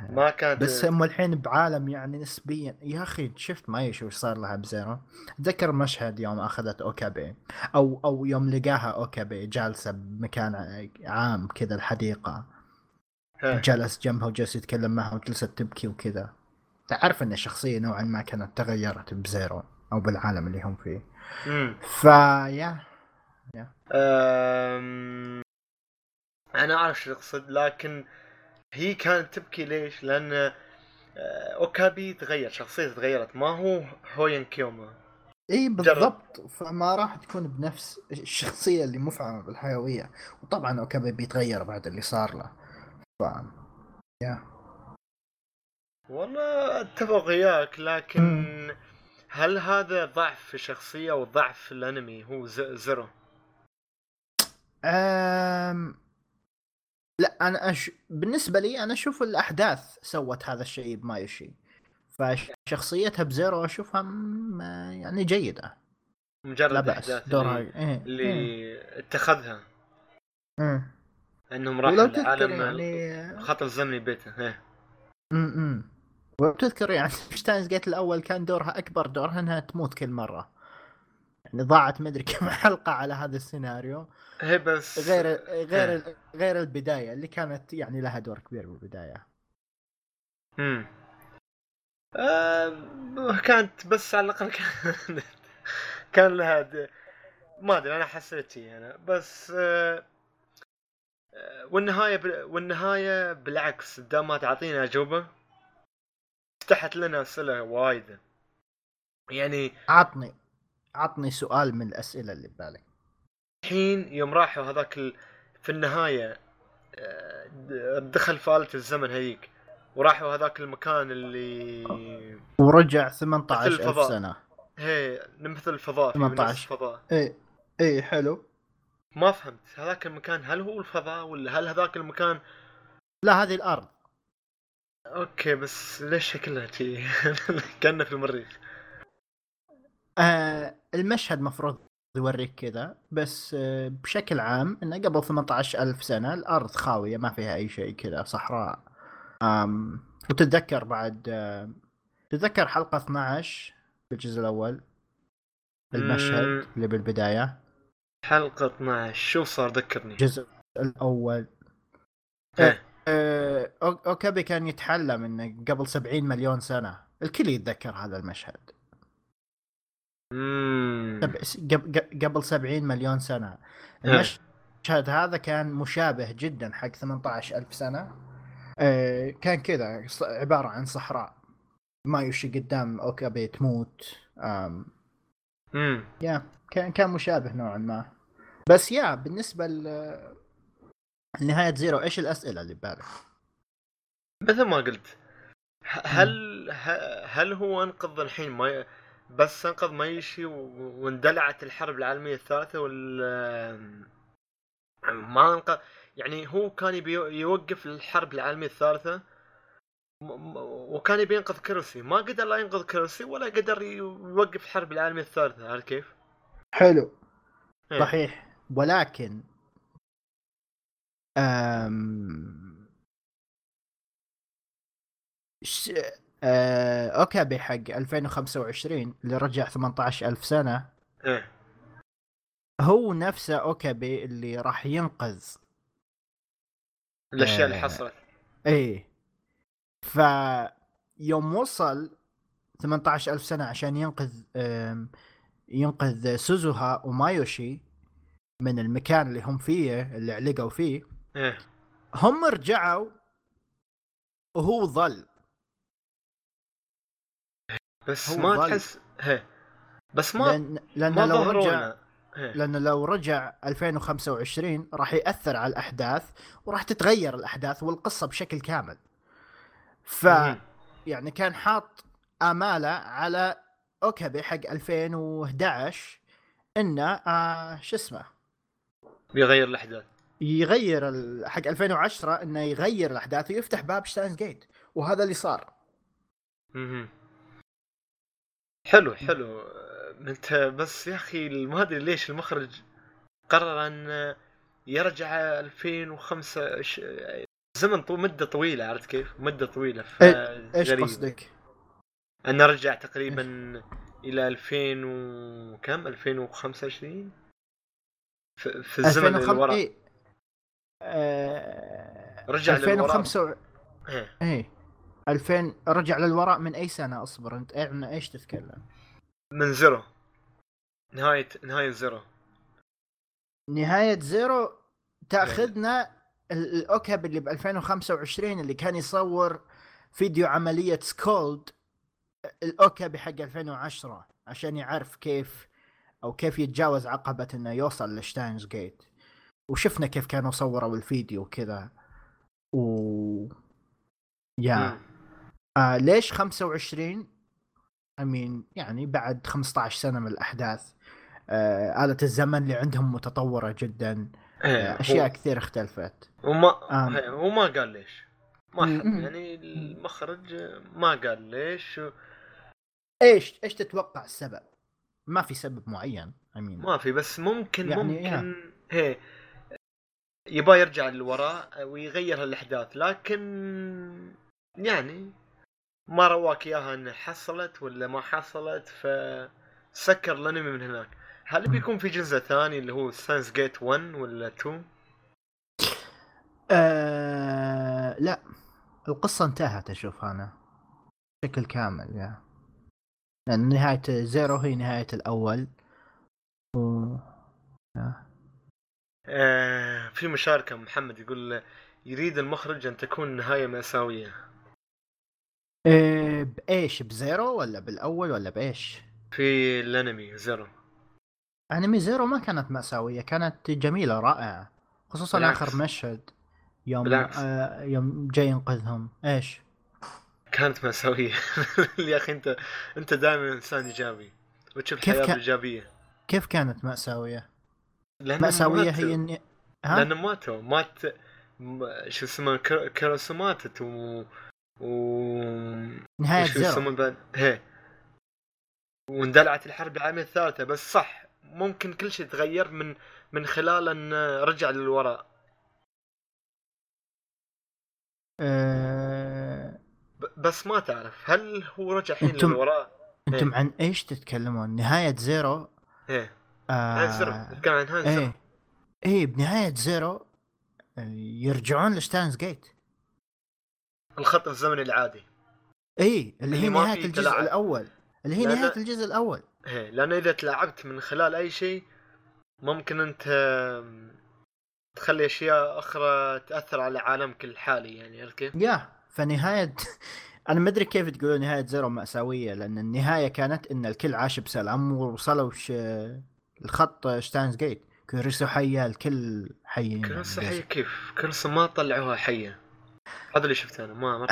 [0.10, 4.56] ما كانت بس هم الحين بعالم يعني نسبيا يا أخي شفت ما وش صار لها
[4.56, 4.98] ب Zero
[5.40, 7.36] أتذكر مشهد يوم أخذت أوكابي
[7.76, 10.56] أو أو يوم لقاها أوكابي جالسة بمكان
[11.06, 12.46] عام كذا الحديقة.
[13.44, 16.30] جلس جنبها وجلس يتكلم معها وجلست تبكي وكذا
[16.88, 19.64] تعرف إن الشخصيه نوعا ما كانت تغيرت ب Zero
[19.94, 21.02] أو بالعالم اللي هم فيه.
[22.02, 22.80] فيا.
[26.56, 28.06] أنا أعرف شو تقصد لكن
[28.74, 30.34] هي كانت تبكي ليش؟ لأن
[31.18, 33.84] آه، أوكابي تغير شخصيته تغيرت ما هو
[34.16, 34.94] هوين كيوما.
[35.52, 36.42] إي بالضبط.
[36.42, 40.12] فما راح تكون بنفس الشخصية اللي مفعمة بالحيوية.
[40.44, 42.52] وطبعا أوكابي بيتغير بعد اللي صار له.
[43.22, 43.24] ف
[44.24, 44.40] يا
[46.10, 48.76] والله أتفق وياك لكن
[49.30, 53.08] هل هذا ضعف في الشخصية أو ضعف في الأنمي هو Zero؟
[54.86, 55.96] أم...
[57.20, 57.92] لا أنا أش...
[58.10, 61.52] بالنسبة لي أنا أشوف الأحداث سوت هذا الشيء بمايوشي
[62.10, 64.62] فشخصيتها ب Zero أشوفها م...
[64.92, 65.78] يعني جيدة
[66.46, 68.02] مجرد لا الاحداث دورها اللي, إيه.
[68.06, 69.00] اللي إيه.
[69.00, 69.60] اتخذها
[70.60, 70.92] إيه.
[71.52, 74.62] إنهم راحوا لعالم يعني الخط الزمني بيته إيه.
[75.34, 75.84] امم
[76.42, 80.50] وتذكر يعني Steins Gate الأول كان دورها أكبر دورها إنها تموت كل مرة
[81.54, 84.08] يعني ضاعت مدري كم حلقة على هذا السيناريو.
[84.42, 85.26] هي بس غير
[85.66, 89.28] غير غير البداية اللي كانت يعني لها دور كبير بالبداية.
[90.60, 90.88] امم
[92.16, 95.22] آه كانت بس على الأقل كان
[96.14, 96.70] كان لها.
[97.62, 100.04] ما أدري أنا حسيت شي أنا بس آه
[101.34, 102.26] آه، والنهاية ب...
[102.52, 105.28] والنهاية بالعكس دام ما تعطينا أجوبة
[106.64, 108.20] فتحت لنا أسئلة وايده
[109.32, 110.34] يعني عطني.
[110.96, 112.84] عطني سؤال من الأسئلة اللي ببالك
[113.64, 115.14] الحين يوم راحوا هذاك ال...
[115.62, 116.38] في النهاية
[116.96, 119.50] آه، دخل في آلة الزمن هذيك
[119.96, 121.84] وراحوا هذاك المكان اللي
[122.60, 124.10] ورجع 18000 الفضاء.
[124.10, 124.36] سنة.
[124.78, 126.50] هي مثل الفضاء في 18.
[126.52, 127.02] نفس الفضاء.
[127.12, 127.36] اي
[127.82, 128.46] اي حلو.
[129.16, 132.40] ما فهمت هذاك المكان هل هو الفضاء ولا هل هذاك المكان؟
[133.24, 133.88] لا هذه الأرض.
[135.08, 137.04] أوكي بس ليش شكلها شي؟
[137.82, 138.60] كأنه في المريخ.
[140.18, 141.78] آه المشهد مفروض
[142.18, 147.70] يوريك كذا بس آه بشكل عام إنه قبل 18000 سنة الأرض خاوية ما فيها أي
[147.70, 148.80] شيء كذا صحراء.
[149.42, 150.00] آم
[150.30, 151.70] وتتذكر بعد آه
[152.30, 153.74] تتذكر حلقة 12
[154.10, 154.82] في الجزء الأول؟
[155.96, 156.68] المشهد.
[156.76, 157.60] اللي بالبداية؟
[158.26, 160.14] حلقة 12 شو صار؟ ذكرني.
[160.14, 160.48] الجزء
[160.80, 161.48] الأول.
[162.60, 162.82] إيه.
[163.08, 168.72] آه، أو- أوكابي كان يتحلم إنه قبل 70 مليون سنة الكل يتذكر هذا المشهد.
[172.24, 173.58] قبل 70 مليون سنة.
[174.06, 174.12] إيه.
[174.12, 178.12] المشهد هذا كان مشابه جدا حق 18 ألف سنة.
[178.80, 181.36] آه، كان كذا عبارة عن صحراء.
[182.08, 184.18] ما يمشي قدام اوكابي تموت.
[184.44, 184.86] آم،
[185.74, 186.04] مم.
[186.22, 188.06] يا كان كان مشابه نوعا ما.
[188.70, 189.84] بس يا بالنسبة ل
[191.42, 193.06] نهايه زيرو إيش الأسئلة اللي ببالك؟
[194.44, 195.18] مثل ما قلت
[195.86, 196.72] هل
[197.26, 198.86] هل هو أنقذ الحين ما
[199.30, 203.78] بس انقذ مايشي واندلعت الحرب العالمية الثالثة ولا
[205.04, 205.78] ما انقذ
[206.16, 209.22] يعني هو كان يبي يوقف الحرب العالمية الثالثة.
[210.22, 212.02] وكان يبي ينقذ كيروسي.
[212.02, 215.72] ما قدر لا ينقذ كيروسي ولا قدر يوقف الحرب العالمية الثالثة.
[215.72, 216.16] عارف كيف؟
[216.74, 217.12] حلو.
[217.92, 218.00] إيه.
[218.00, 218.56] صحيح.
[218.76, 219.44] ولكن
[221.38, 222.88] أم...
[226.44, 227.08] آه...
[227.10, 230.86] اوكابي حق 2025 اللي رجع 18000 سنة.
[231.26, 231.52] إيه.
[232.82, 235.44] هو نفسه اوكابي اللي راح ينقذ.
[237.34, 237.82] الأشياء اللي آه.
[237.82, 238.14] حصلت.
[238.68, 239.08] إيه
[240.02, 240.20] ف
[241.18, 242.18] يوم وصل
[242.82, 244.32] 18000 سنة عشان ينقذ.
[245.68, 247.80] ينقذ سوزوها ومايوشي
[248.62, 251.02] من المكان اللي هم فيه اللي علقوا فيه.
[251.36, 251.58] إيه.
[252.16, 253.10] هم رجعوا
[254.56, 255.26] وهو ظل.
[258.08, 258.68] بس ما.
[258.68, 259.44] تحس هي
[260.14, 261.94] بس ما لأن لأن ما لو رجع
[262.38, 262.52] إيه.
[262.52, 266.24] لأن لو رجع 2025 راح يأثر على الأحداث
[266.66, 268.98] وراح تتغير الأحداث والقصة بشكل كامل
[270.04, 270.60] ف مم.
[271.08, 272.06] يعني كان حاط
[272.42, 273.56] آمالة على
[274.04, 276.20] اوكابي حق 2011
[276.78, 278.26] إنه آه شو اسمه
[279.34, 280.04] بيغير الأحداث
[280.42, 281.02] يغير
[281.50, 284.66] حق 2010 إنه يغير الأحداث ويفتح باب Steins Gate
[284.96, 285.74] وهذا اللي صار
[286.74, 287.10] مهم.
[288.88, 289.62] حلو حلو
[290.28, 292.82] انت بس يا أخي ما ادري ليش المخرج
[293.50, 294.36] قرر أن
[294.88, 297.02] يرجع 2005 ش-
[297.78, 301.04] زمن طو مدة طويلة عرفت كيف؟ مدة طويلة ف إيش غريب.
[301.04, 301.50] قصدك؟
[302.48, 303.42] انه رجع تقريبا
[304.24, 304.76] إلى 2000
[305.06, 307.32] وكم 2025
[308.62, 309.92] في, في الزمن اللي 2005 ورا إيه.
[311.02, 312.46] آه...
[312.50, 312.94] رجع للوراء.
[313.06, 313.56] 2005 و-
[314.10, 314.38] إيه.
[314.42, 314.70] إيه
[315.30, 318.82] 2000 رجع للوراء من أي سنة أصبر؟ أنت إيه- عن إيش تتكلم؟
[319.54, 320.04] من Zero.
[321.14, 322.22] نهاية نهاية Zero.
[323.70, 324.72] نهاية Zero
[325.30, 326.12] تأخذنا
[326.52, 329.62] ال- الاوكاب اللي ب 2025 اللي كان يصور
[330.12, 331.70] فيديو عملية Skuld
[332.64, 335.68] الاوكاب حق 2010 عشان يعرف كيف
[336.24, 339.04] أو كيف يتجاوز عقبة إنه يوصل ل Steins Gate.
[339.70, 341.90] وشفنا كيف كانوا صوروا الفيديو وكذا.
[342.76, 343.48] و
[344.60, 345.00] يا.
[345.78, 347.28] آه ليش 25
[348.20, 350.94] امين يعني بعد 15 سنة من الأحداث
[351.50, 354.32] آه آلة الزمن اللي عندهم متطورة جدا
[354.66, 354.92] إيه.
[354.94, 357.16] آه أشياء هو- كثير اختلفت وما آم.
[357.16, 358.24] هي، هو ما قال ليش
[358.74, 359.06] ما حد.
[359.06, 360.54] يعني المخرج
[360.96, 362.02] ما قال ليش
[363.22, 364.60] إيش إيش تتوقع السبب؟
[365.28, 368.56] ما في سبب معين امين ما في بس ممكن يعني ممكن
[368.92, 369.18] هي
[370.48, 374.34] يبغى يرجع للوراء ويغير الأحداث لكن
[374.78, 375.32] يعني
[376.08, 381.08] ما رواك اياها ان حصلت ولا ما حصلت فسكر الأنمي من هناك.
[381.46, 384.86] هل بيكون في جزء ثاني اللي هو ساينس جيت 1 ولا 2
[386.72, 388.40] آه لا.
[389.08, 390.54] القصة انتهت أشوف أنا.
[391.44, 392.42] بشكل كامل يا.
[393.50, 395.68] لأن نهاية Zero هي نهاية الأول.
[396.76, 397.06] و...
[399.28, 401.62] آه في مشاركة محمد يقول
[402.06, 404.34] يريد المخرج أن تكون نهاية مأساوية.
[405.86, 410.68] إيه بايش ب Zero ولا بالأول ولا بايش؟ في الأنمي Zero
[411.72, 414.72] أنمي Zero ما كانت مأساوية كانت جميلة رائعة
[415.10, 415.62] خصوصا بالعكس.
[415.62, 416.30] آخر مشهد
[416.88, 417.38] يوم بالعكس.
[417.38, 419.62] آه يوم جاي ينقذهم إيش؟
[420.52, 421.34] كانت مأساوية
[422.00, 422.56] يا أخي أنت
[422.98, 424.32] أنت دائما إنسان إيجابي
[424.76, 425.84] وتشوف كيف الحياة كان- بايجابية
[426.28, 427.50] كيف كانت مأساوية؟
[428.20, 429.04] لأنهم مأساوية ماتوا.
[429.08, 429.42] هي اني
[429.86, 431.00] ها؟ لأنه ماتوا مات
[432.10, 432.58] شو اسمه
[432.96, 434.24] كيروسو ماتت و
[434.80, 434.88] و
[436.22, 437.62] نهاية زيرو يسمون بعد هي.
[439.10, 442.96] واندلعت الحرب العالمية الثالثة بس صح ممكن كل شيء تغير من
[443.32, 444.14] من خلال إن
[444.44, 445.26] رجع للوراء.
[448.40, 449.80] آه...
[450.38, 453.56] بس ما تعرف هل هو رجع الحين أنتم- للوراء؟ أنتم إيه.
[453.60, 455.70] عن إيش تتكلمون؟ نهاية زيرو؟
[456.10, 456.34] إيه.
[456.70, 457.18] آه...
[457.18, 457.32] زيرو.
[457.32, 458.22] نتكلم عن نهاية زيرو.
[458.22, 458.34] إيه
[459.06, 460.26] إيه بنهاية زيرو
[460.98, 462.68] آه، يرجعون لشتاينز جيت
[464.20, 465.24] الخط الزمني العادي
[466.00, 467.44] إيه اللي هي ما نهاية في الجزء تلاعب.
[467.44, 467.88] الأول
[468.26, 468.78] اللي هي نهاية لا.
[468.78, 471.84] الجزء الأول إيه لأنه إذا تلاعبت من خلال أي شيء
[472.62, 473.24] ممكن أنت
[474.96, 479.74] تخلي أشياء أخرى تأثر على عالمك الحالي يعني عرفت كيف؟ يا فنهاية
[480.50, 484.92] أنا ما أدري كيف تقولون نهاية Zero مأساوية لأن النهاية كانت إن الكل عاش بسلام
[484.92, 485.72] ووصلوا ش...
[486.66, 492.63] الخط Steins Gate كوريسو حية الكل حي كريسو حية كيف؟ كريسو ما طلعوها حية
[493.36, 494.28] هذا اللي شفته أنا ما ما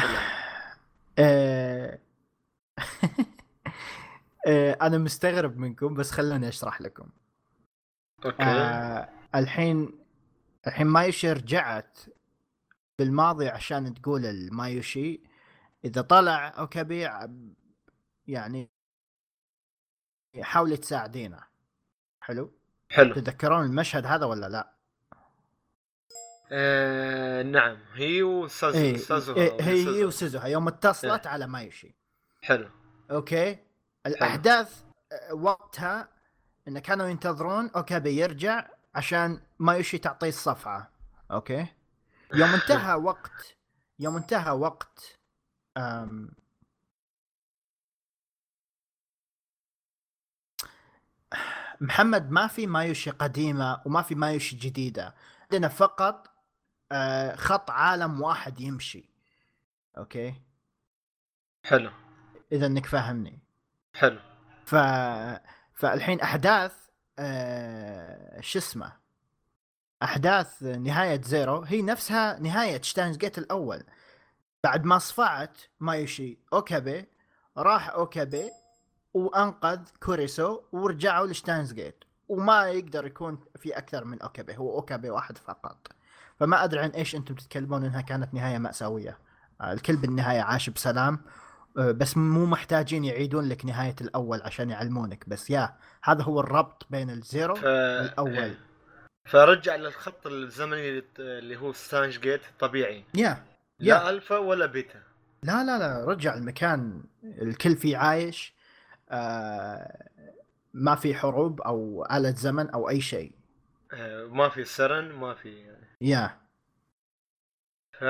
[1.20, 2.00] آه،
[4.48, 7.10] آه، أنا مستغرب منكم بس خلوني أشرح لكم.
[8.26, 8.44] أوكي.
[8.44, 10.00] آه الحين
[10.68, 12.00] الحين مايوشي رجعت
[13.00, 15.24] بالماضي عشان تقول المايوشي.
[15.86, 17.10] إذا طلع أوكابي
[18.28, 18.70] يعني
[20.42, 21.44] حاولي تساعدينا
[22.22, 22.54] حلو؟
[22.90, 23.14] حلو.
[23.14, 24.71] تتذكرون المشهد هذا ولا لا؟
[26.52, 30.08] آه نعم هي وسازو إيه سازو إيه، هي سازو.
[30.08, 31.34] وسوزوها يوم اتصلت إيه.
[31.34, 31.96] على مايوشي
[32.42, 32.70] حلو.
[33.12, 33.58] okay؟
[34.06, 34.82] الأحداث
[35.12, 36.10] آه، وقتها
[36.68, 40.92] إن كانوا ينتظرون اوكابي يرجع عشان مايوشي تعطيه الصفعه
[41.32, 41.66] okay؟
[42.34, 43.58] يوم انتهى وقت
[44.00, 45.20] يوم انتهى وقت
[45.78, 46.32] أم
[51.82, 55.16] محمد ما في مايوشي قديمة وما في مايوشي جديدة.
[55.42, 56.31] عندنا فقط
[56.92, 59.10] آه، خط عالم واحد يمشي.
[59.98, 60.34] okay؟
[61.64, 61.92] حلو.
[62.52, 63.40] إذا إنك فاهمني.
[63.94, 64.20] حلو.
[64.66, 64.76] ف
[65.74, 66.74] فالحين أحداث
[67.20, 68.42] آه...
[68.42, 68.94] شو اسمه؟
[70.04, 73.84] أحداث نهاية Zero هي نفسها نهاية Steins Gate الأول.
[74.64, 77.06] بعد ما صفعت مايوشي أوكابي
[77.58, 78.52] راح أوكابي
[79.14, 82.04] وأنقذ كوريسو ورجعوا ل Steins Gate.
[82.30, 85.88] وما يقدر يكون في أكثر من أوكابي هو أوكابي واحد فقط.
[86.42, 89.18] فما أدري عن إيش أنتم تتكلمون إنها كانت نهاية مأساوية.
[89.62, 91.20] آه، الكل بالنهاية عاش بسلام.
[91.78, 95.30] آه، بس مو محتاجين يعيدون لك نهاية الأول عشان يعلمونك.
[95.30, 97.64] بس يا هذا هو الربط بين ال Zero ف...
[97.64, 98.38] والأول.
[98.38, 98.58] إيه.
[99.26, 103.38] فرجع للخط الزمني اللي هو Steins Gate الطبيعي يا
[103.80, 104.10] لا يا.
[104.10, 105.00] ألفا ولا بيتا.
[105.44, 107.04] لا لا لا رجع المكان.
[107.24, 108.54] الكل فيه عايش.
[109.10, 110.08] آه
[110.74, 113.41] ما في حروب أو آلة زمن أو أي شيء.
[114.30, 116.38] ما في SERN ما في yeah
[118.00, 118.04] ف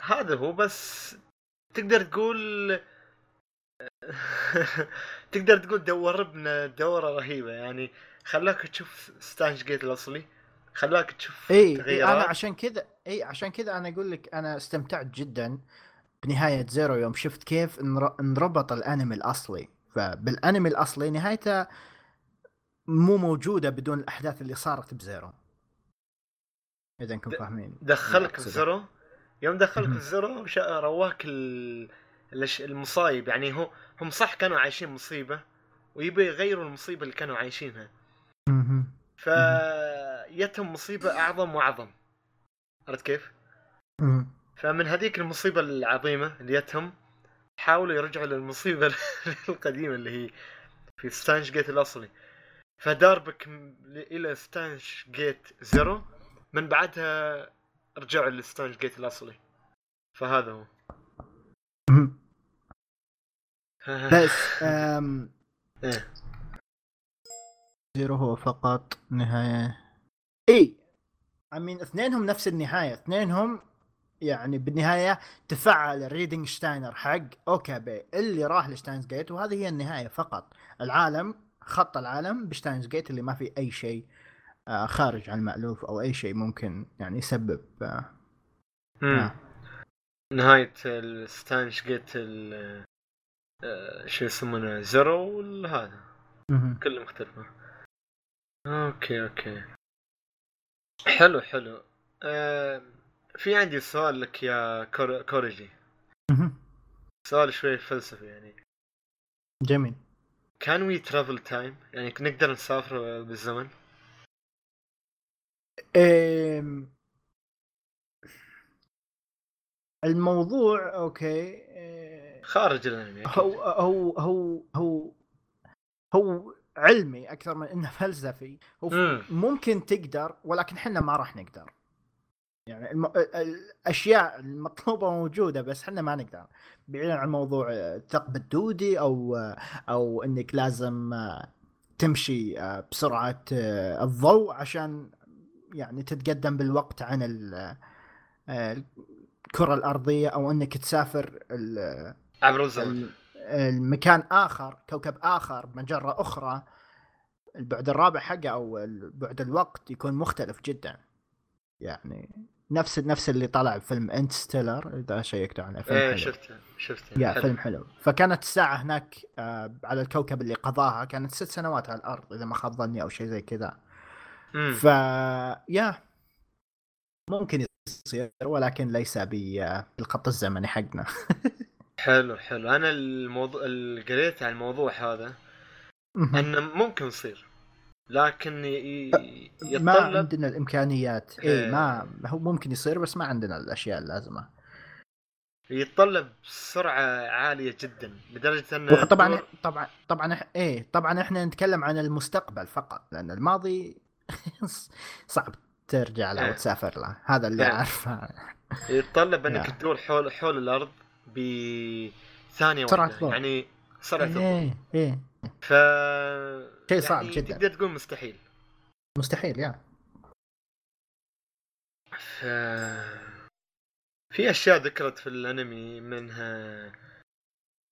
[0.00, 1.16] هذا هو بس
[1.74, 2.80] تقدر تقول
[5.32, 7.90] تقدر تقول دوربنا دورة رهيبة يعني.
[8.24, 10.24] خلاك تشوف Steins;Gate الأصلي
[10.74, 15.06] خلاك تشوف إي تغييرات أنا عشان كذا إي عشان كذا أنا أقول لك أنا استمتعت
[15.06, 15.58] جدا
[16.22, 17.14] بنهاية Zero يوم.
[17.14, 19.68] شفت كيف انر- انربط الأنمي الأصلي.
[19.94, 21.66] فبالأنمي الأصلي نهايته
[22.88, 25.32] مو موجودة بدون الأحداث اللي صارت ب Zero.
[27.00, 28.38] إذا انكم فاهمين دخلك.
[28.38, 28.84] ال Zero
[29.42, 31.22] يوم دخلك شا- رواك
[32.60, 33.28] المصايب.
[33.28, 33.70] يعني هو
[34.00, 35.40] هم صح كانوا عايشين مصيبة
[35.94, 37.90] ويبي يغيروا المصيبة اللي كانوا عايشينها.
[39.16, 41.88] فيتهم مصيبة أعظم وأعظم.
[42.88, 43.32] عرفت كيف؟
[44.56, 46.92] فمن هذيك المصيبة العظيمة اللي يتهم
[47.56, 48.86] حاولوا يرجعوا للمصيبة
[49.48, 50.30] القديمة اللي هي
[50.96, 52.08] في Steins;Gate الأصلي.
[52.78, 56.02] فدار بك م- إلى Steins;Gate Zero
[56.52, 57.50] من بعدها
[57.98, 59.34] رجعوا لل Steins;Gate الأصلي.
[60.18, 60.64] فهذا هو.
[64.12, 65.30] بس أم...
[65.84, 66.12] إيه.
[67.96, 69.78] Zero هو فقط نهاية.
[70.48, 70.76] إي.
[71.54, 72.92] امين اثنينهم نفس النهاية.
[72.94, 73.60] اثنينهم
[74.20, 77.22] يعني بالنهاية تفعل ال Reading Steiner حق.
[77.48, 80.52] اوكابي اللي راح ل Steins;Gate وهذه هي النهاية فقط.
[80.80, 81.34] العالم
[81.66, 84.06] خط العالم ب Steins;Gate اللي ما في أي شيء
[84.68, 88.10] آه، خارج عن المألوف أو أي شيء ممكن يعني يسبب آه،.
[89.02, 89.34] آه.
[90.32, 92.84] نهاية ال Steins;Gate ال
[94.06, 96.00] شو يسمونه Zero والهذا
[96.50, 96.78] مهم.
[96.82, 97.46] كله مختلفة
[98.66, 99.62] okay okay
[101.18, 101.82] حلو حلو
[102.22, 102.82] آه
[103.36, 105.22] في عندي سؤال لك يا كور...
[105.22, 105.68] كوريجي.
[107.28, 108.54] سؤال شوي فلسفي يعني
[109.62, 109.94] جميل
[110.62, 113.68] can we travel time يعني نقدر نسافر بالزمن
[120.04, 123.22] الموضوع أوكي أه، خارج الأنمي.
[123.26, 125.12] هو هو هو هو
[126.14, 129.20] هو علمي أكثر من إنه فلسفي هو.
[129.30, 131.72] ممكن تقدر ولكن إحنا ما راح نقدر
[132.66, 133.06] يعني الم...
[133.06, 136.46] ال- الأشياء المطلوبة موجودة بس إحنا ما نقدر.
[136.88, 139.36] بعيدا عن موضوع الثقب الدودي أو
[139.88, 141.14] أو إنك لازم
[141.98, 142.54] تمشي
[142.90, 145.10] بسرعة الضوء عشان
[145.74, 147.76] يعني تتقدم بالوقت عن ال-
[148.48, 152.86] الكرة الأرضية أو إنك تسافر ال- عبر الزمن.
[153.02, 156.62] ال- المكان آخر كوكب آخر مجرة أخرى.
[157.56, 160.96] البعد الرابع حقه أو البعد الوقت يكون مختلف جدا.
[161.80, 162.30] يعني
[162.72, 166.16] نفس نفس اللي طلع فيلم انت ستيلر إذا شيكتوا عنه فيلم إيه.
[166.16, 167.20] شفته شفته.
[167.20, 167.42] يا حلو.
[167.42, 167.86] فيلم حلو.
[168.00, 172.54] فكانت الساعة هناك آه، على الكوكب اللي قضاها كانت ست سنوات على الأرض إذا ما
[172.54, 173.76] خاب ظني أو شيء زي كذا.
[174.52, 174.84] ف
[175.68, 175.94] يا
[177.30, 181.04] ممكن يصير ولكن ليس ب- بالخط الزمني حقنا.
[182.00, 182.70] حلو حلو.
[182.70, 185.34] أنا الموضوع اللي قريت عن الموضوع هذا.
[186.16, 187.46] إنه ممكن يصير.
[188.10, 188.62] لكن
[189.80, 191.64] ما عندنا الإمكانيات إيه.
[191.64, 194.48] إيه ما هو ممكن يصير بس ما عندنا الأشياء اللازمة
[195.70, 201.98] يتطلب سرعة عالية جدا لدرجة انه طبعا الدور- طبعا طبعا إيه طبعا إحنا نتكلم عن
[201.98, 203.96] المستقبل فقط لأن الماضي
[205.28, 205.54] صعب
[205.88, 206.50] ترجع له إيه.
[206.50, 207.72] وتسافر له هذا اللي إيه.
[207.72, 208.28] أعرفه
[208.88, 209.66] يتطلب إنك.
[209.70, 210.88] تدور حول حول الأرض
[211.26, 213.28] بثانية واحدة.
[213.28, 213.66] يعني
[214.00, 215.18] سرعة إيه إيه
[215.60, 215.72] ف
[216.88, 217.54] شيء صعب يعني جداً.
[217.54, 218.36] تقدر تقول مستحيل
[219.18, 219.80] مستحيل يا
[222.12, 222.44] ف...
[224.34, 226.92] في أشياء ذكرت في الأنمي منها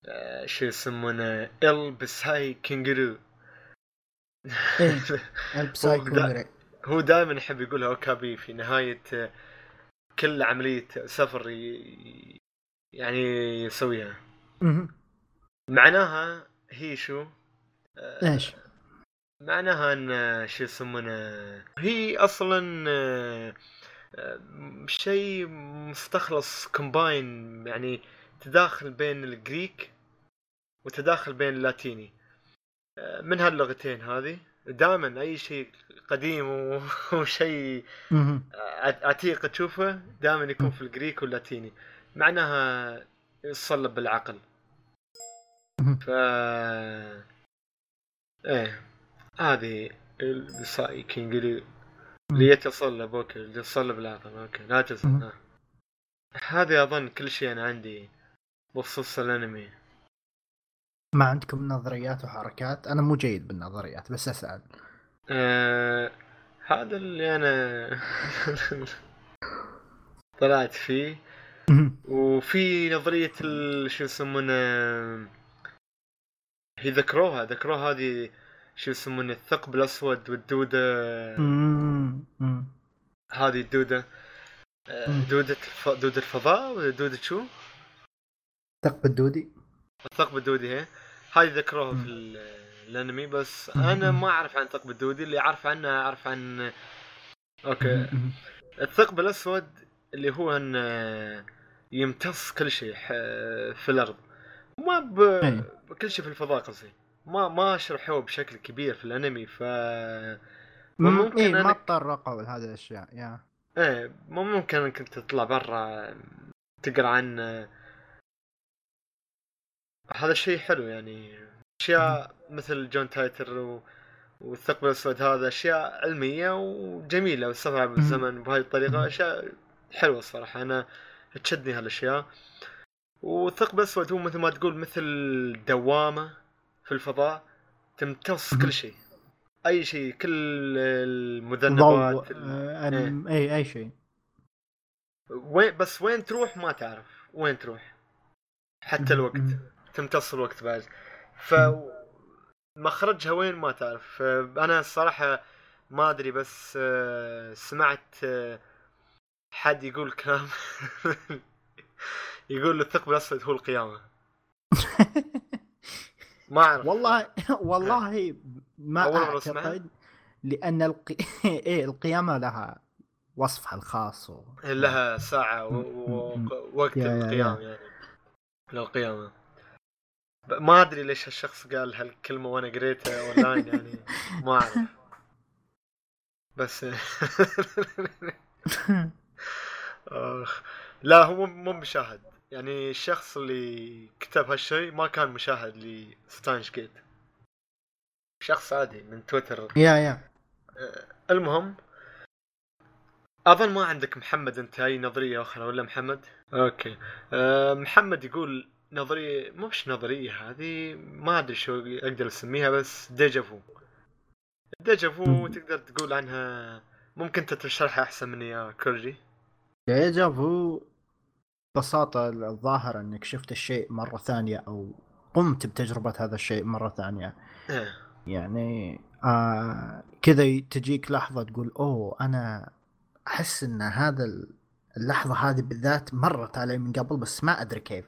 [0.09, 3.19] آه، شو يسمونه El Psy Kongroo
[4.81, 5.01] إيه.
[5.61, 6.45] El Psy Ko
[6.85, 9.31] هو دائما يحب يقولها أوكابي في نهاية آه،
[10.19, 12.41] كل عملية سفر ي...
[12.93, 13.25] يعني
[13.65, 14.21] يسويها.
[15.71, 17.27] معناها هي شو؟
[17.99, 18.55] آه، إيش؟
[19.41, 23.55] معناها إن شو يسمونه هي أصلا آه،
[24.15, 24.41] آه،
[24.87, 25.47] شيء
[25.91, 28.01] مستخلص combine يعني
[28.41, 29.91] تداخل بين ال Greek
[30.85, 32.13] وتداخل بين اللاتيني.
[32.99, 35.71] آه، من هاللغتين هذه؟ دائما أي شيء
[36.09, 36.47] قديم
[37.13, 37.85] وشيء
[38.83, 41.73] عتيق تشوفه دائما يكون في ال Greek واللاتيني.
[42.17, 43.07] معناها
[43.45, 44.39] يتصلب بالعقل.
[46.01, 46.11] ف
[48.47, 48.90] إيه.
[49.41, 51.65] هذه El Psy Kongroo
[52.33, 55.23] اللي يتصلب okay اللي يتصلب العقل okay لا مم.
[55.23, 55.33] آه.
[56.49, 58.09] هذه أظن كل شيء أنا عندي
[58.75, 59.69] بخصوص الأنمي
[61.15, 64.63] ما عندكم نظريات وحركات؟ أنا مو جيد بالنظريات بس أسأل
[65.31, 66.11] آه
[66.67, 68.01] هذا اللي أنا
[70.39, 71.17] طلعت فيه.
[72.09, 74.53] وفي نظرية ال- شو يسمونه
[76.79, 78.31] هي ذكروها ذكروها هذه
[78.81, 80.31] شو يسمونه الثقب الأسود.
[81.39, 82.65] مم.
[83.33, 84.05] هذه الدودة
[84.89, 85.23] آه، مم.
[85.31, 85.89] دودة الف...
[85.89, 87.43] دودة الفضاء ولا دودة شو؟
[88.85, 89.49] ثقب الدودي
[90.13, 90.87] الثقب الدودي هي
[91.33, 91.95] هذه ذكروها.
[92.03, 92.37] في ال-
[92.89, 93.71] الأنمي بس.
[93.77, 96.73] أنا ما أعرف عن الثقب الدودي اللي أعرف عنه أعرف عن
[97.65, 98.07] أوكي.
[98.81, 99.67] الثقب الأسود
[100.15, 100.75] اللي هو إن
[101.93, 103.09] يمتص كل شيء ح-
[103.83, 104.17] في الأرض
[104.79, 105.21] ما ب...
[105.21, 105.65] إيه.
[106.01, 106.93] كل شيء في الفضاء قصدي
[107.27, 109.63] ما ما شرحوه بشكل كبير في الأنمي ف
[110.99, 111.17] مم.
[111.17, 113.41] ممكن إيه ما تطرقوا لهذه الأشياء يا.
[113.79, 116.15] إيه مو ممكن إنك تطلع برا
[116.83, 117.41] تقرأ عن
[120.15, 121.39] هذا الشيء حلو يعني.
[121.81, 123.83] أشياء مثل جون تايتر و...
[124.41, 129.07] والثقب الأسود هذا أشياء علمية وجميلة والسفر عبر الزمن بهذه الطريقة.
[129.07, 129.53] أشياء
[129.93, 130.87] حلوة الصراحة أنا
[131.45, 132.27] تشدني هالأشياء.
[133.23, 136.40] والثقب الأسود هو مثل ما تقول مثل دوامة
[136.91, 137.45] في الفضاء
[137.99, 138.95] تمتص كل شيء.
[139.67, 140.29] أي شيء كل
[140.79, 143.91] المذنبات ال- آه، الم- اي أي شيء.
[145.31, 147.29] وين بس وين تروح ما تعرف.
[147.35, 147.97] وين تروح؟
[148.85, 149.41] حتى الوقت.
[149.95, 150.83] تمتص الوقت بعد.
[151.39, 151.55] ف
[152.77, 154.23] مخرجها وين ما تعرف.
[154.59, 155.43] أنا الصراحة
[155.91, 158.61] ما أدري بس آه، سمعت آه،
[159.55, 160.49] حد يقول كلام.
[162.51, 164.01] يقول الثقب الأسود هو القيامة.
[166.51, 166.87] ما أعرف.
[166.87, 167.27] والله
[167.71, 168.37] والله
[168.79, 169.17] ما.
[169.17, 169.87] أعتقد
[170.43, 171.17] لأن القي...
[171.45, 172.81] إيه القيامة لها
[173.37, 174.45] وصفها الخاص و...
[174.65, 177.25] لها ساعة ووقت يا.
[177.25, 177.79] القيام يعني.
[178.73, 179.33] للقيامة.
[180.49, 183.93] ما أدري ليش هالشخص قال هالكلمة وأنا قريتها أونلاين يعني.
[184.45, 184.79] ما أعرف.
[186.57, 186.87] بس
[191.03, 192.21] لا هو مو مو مشاهد.
[192.53, 196.91] يعني الشخص اللي كتب هالشيء ما كان مشاهد ل Steins;Gate
[198.43, 200.21] شخص عادي من تويتر yeah yeah.
[201.31, 201.75] المهم
[203.47, 206.97] أظن ما عندك محمد أنت أي نظرية أخرى ولا محمد؟ okay.
[207.33, 213.45] أه محمد يقول نظرية مو مش نظرية هذه ما أدري شو أقدر أسميها بس déjà
[213.45, 213.61] vu
[214.81, 215.49] déjà vu.
[215.49, 216.83] تقدر تقول عنها
[217.17, 219.17] ممكن أنت تشرحها أحسن مني يا كورجي
[219.89, 220.81] déjà vu
[221.75, 224.93] ببساطة الظاهر إنك شفت الشيء مرة ثانية أو
[225.35, 227.35] قمت بتجربة هذا الشيء مرة ثانية.
[227.71, 227.89] إيه.
[228.27, 232.71] يعني آه كذا تجيك لحظة تقول أوه أنا
[233.27, 234.51] أحس إن هذا ال...
[234.97, 238.05] اللحظة هذه بالذات مرت علي من قبل بس ما أدري كيف.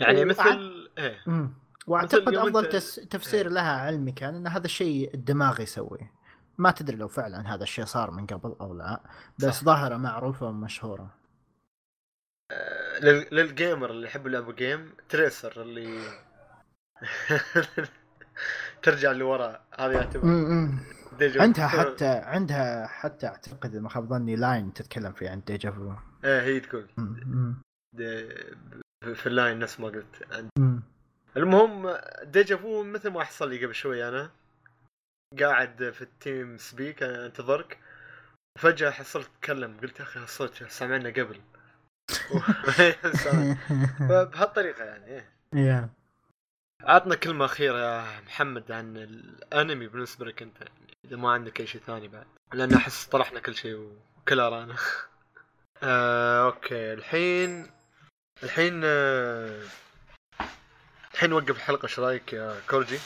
[0.00, 1.50] يعني مثل إيه.
[1.86, 2.94] وأعتقد أفضل تس...
[2.94, 6.12] تفسير لها علمي كان إن هذا الشيء الدماغ يسويه.
[6.58, 9.00] ما تدري لو فعلا هذا الشيء صار من قبل أو لا
[9.38, 9.64] بس.
[9.64, 11.15] ظاهرة معروفة ومشهورة.
[13.32, 16.00] لل gamer اللي يحب يلعبوا game Tracer اللي
[18.82, 20.28] ترجع لورا هذا يعتبر
[21.22, 25.92] عندها حتى عندها حتى أعتقد ما خاب ظني line تتكلم فيه عن déjà vu
[26.24, 26.86] إيه هي تقول.
[27.96, 28.28] دي-
[29.14, 30.22] في ال line نفس ما قلت.
[30.32, 30.82] عند-.
[31.36, 34.30] المهم déjà vu مثل ما حصل لي قبل شوي أنا.
[35.40, 37.78] قاعد في ال TeamSpeak أنتظرك.
[38.58, 41.40] وفجأة حصلت تتكلم قلت يا أخي الصوت سمعنا قبل.
[43.24, 43.56] سامع.
[44.08, 45.88] فبهالطريقة يعني إيه يا
[46.82, 51.66] عطنا كلمة أخيرة يا محمد عن الأنمي بالنسبة لك أنت يعني إذا ما عندك أي
[51.66, 53.74] شيء ثاني بعد لأن أحس طرحنا كل شيء
[54.22, 54.76] وكل آراءنا
[55.82, 57.70] آه، okay الحين
[58.42, 59.62] الحين آه،
[61.14, 62.98] الحين نوقف الحلقة إيش رأيك يا كورجي؟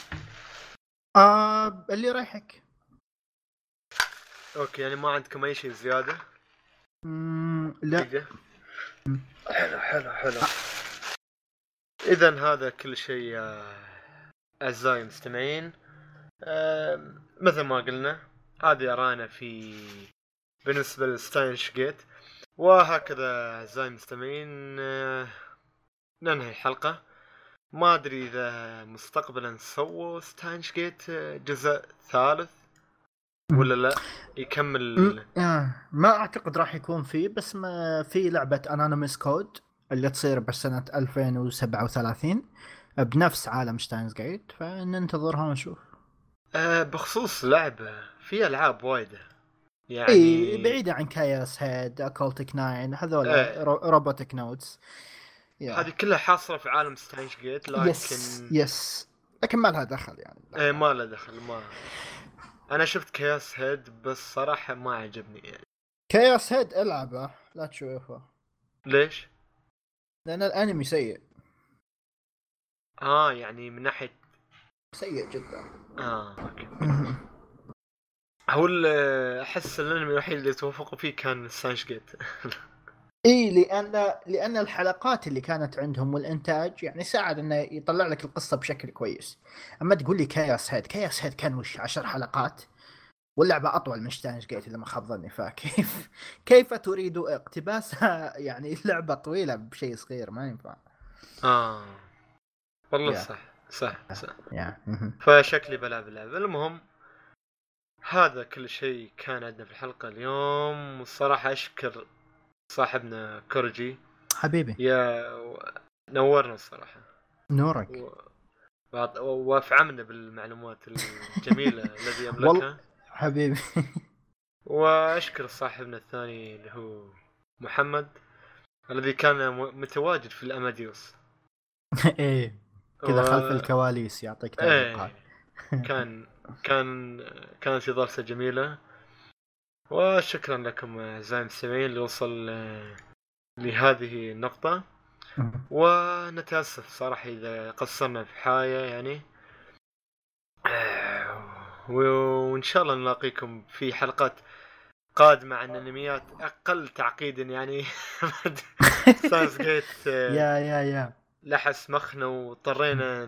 [1.15, 2.61] آه اللي يريحك
[4.55, 6.17] okay يعني ما عندكم أي شيء زيادة؟
[7.05, 8.25] أمم، لا دقيقة.
[9.47, 10.41] حلو حلو حلو.
[12.05, 13.73] إذا هذا كل شيء يا
[14.61, 15.73] أعزائي المستمعين.
[17.41, 18.19] مثل ما قلنا
[18.63, 19.75] هذه آراءنا في
[20.65, 22.01] بالنسبة ل Steins;Gate.
[22.57, 25.27] وهكذا أعزائي المستمعين آه،
[26.21, 27.01] ننهي الحلقة.
[27.71, 32.60] ما أدري إذا مستقبلا سووا Steins;Gate آه، جزء ثالث.
[33.51, 33.95] ولا لا؟
[34.37, 35.23] يكمل.
[35.37, 39.57] آه، ما أعتقد راح يكون فيه بس ما في لعبة Anonymous;Code
[39.91, 42.43] اللي تصير بسنه 2037
[42.97, 45.77] بنفس عالم Steins;Gate فننتظرها ونشوف.
[46.55, 49.19] آه بخصوص لعبة في ألعاب وايدة.
[49.89, 53.63] يعني إي بعيدة عن Chaos;Head Occultic;Nine هذول إيه.
[53.63, 54.79] رو- Robotics;Notes
[55.61, 59.07] هذه كلها حاصلة في عالم ستاينش جيت لكن يس يس
[59.43, 60.39] لكن ما لها دخل يعني.
[60.55, 61.59] إيه ما له دخل ما
[62.71, 65.63] أنا شفت Chaos;Head بس صراحة ما عجبني يعني.
[66.11, 68.21] Chaos;Head ألعبه لا تشوفه.
[68.85, 69.27] ليش؟
[70.27, 71.21] لأن الأنمي سيء.
[73.01, 74.13] آه يعني من ناحية
[74.95, 75.59] سيء جدا.
[75.99, 76.67] آه okay.
[78.49, 82.11] هو ال- أحس الأنمي الوحيد اللي توافقوا فيه كان Steins;Gate
[83.25, 83.91] إي لأن
[84.27, 89.39] لأن الحلقات اللي كانت عندهم والإنتاج يعني ساعد إنه يطلع لك القصة بشكل كويس.
[89.81, 92.61] أما تقول لي Chaos;Head Chaos;Head كان وش؟ عشر حلقات؟
[93.37, 96.09] واللعبة أطول من Steins;Gate إذا ما خاب ظني فكيف؟
[96.45, 100.75] كيف تريد اقتباسها يعني لعبة طويلة بشيء صغير؟ ما ينفع.
[101.43, 101.85] آه.
[102.91, 103.19] والله يا.
[103.19, 104.35] صح صح صح.
[104.51, 105.17] يا مهم.
[105.21, 106.79] فشكلي بلعب اللعبة المهم
[108.09, 110.99] هذا كل شيء كان عندنا في الحلقة اليوم.
[110.99, 112.05] والصراحة أشكر
[112.75, 113.97] صاحبنا كورجي.
[114.35, 114.75] حبيبي.
[114.79, 115.23] يا
[116.09, 116.99] نورنا الصراحة.
[117.49, 117.89] نورك.
[118.93, 119.19] و...
[119.19, 123.59] وافعمنا بالمعلومات الجميلة الذي يملكها حبيبي.
[124.65, 127.09] وأشكر صاحبنا الثاني اللي هو
[127.59, 128.07] محمد
[128.91, 131.15] الذي كان متواجد في الأماديوس.
[132.19, 132.55] إيه.
[133.01, 135.11] كذا و- خلف الكواليس يعطيك إيه.
[135.87, 136.27] كان
[136.63, 137.19] كان
[137.61, 138.77] كانت اضافته جميلة.
[139.91, 142.95] وشكرا لكم اعزائي المستمعين اللي وصل آه،
[143.59, 144.83] لهذه النقطة.
[145.71, 149.21] ونتأسف صراحة إذا قصرنا في حاجة يعني.
[150.65, 154.39] آه، و- وإن شاء الله نلاقيكم في حلقات
[155.15, 157.85] قادمة عن انميات أقل تعقيدا يعني.
[159.61, 161.13] جيت آه، يا يا يا.
[161.43, 163.23] لحس مخنا واضطرينا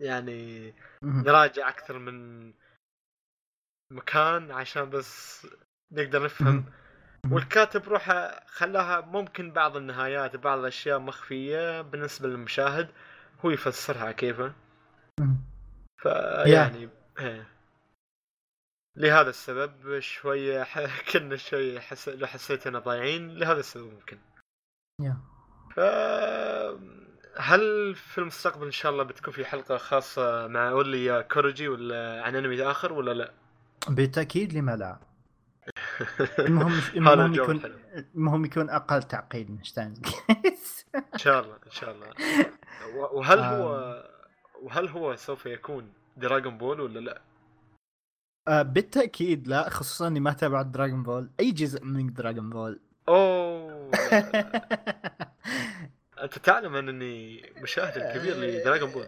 [0.00, 0.74] يعني.
[1.02, 2.52] نراجع أكثر من
[3.90, 5.46] مكان عشان بس
[5.92, 6.64] نقدر نفهم
[7.30, 12.88] والكاتب روحه خلاها ممكن بعض النهايات بعض الأشياء مخفية بالنسبة للمشاهد
[13.44, 14.52] هو يفسرها كيفه.
[16.02, 16.88] فيعني
[17.20, 17.46] إيه.
[18.96, 20.66] لهذا السبب شوية
[21.12, 22.08] كنا شوية حس...
[22.08, 24.18] لو حسيت اننا ضايعين لهذا السبب ممكن.
[25.76, 25.80] ف
[27.36, 32.22] هل في المستقبل إن شاء الله بتكون في حلقة خاصة مع اولي يا كورجي ولا
[32.22, 33.32] عن أنمي آخر ولا لا؟
[33.88, 34.98] بالتأكيد لما لا.
[36.38, 37.60] المهم المهم يكون
[38.14, 40.00] المهم يكون أقل تعقيد من Steins
[41.14, 42.08] إن شاء الله إن شاء الله.
[43.12, 43.56] وهل آه.
[43.56, 44.04] هو
[44.62, 47.20] وهل هو سوف يكون Dragon Ball ولا لا؟
[48.48, 53.90] آه، بالتأكيد لا خصوصا إني ما تابعت Dragon Ball أي جزء من Dragon Ball أوه.
[56.22, 59.06] أنت تعلم انني مشاهد كبير ل Dragon Ball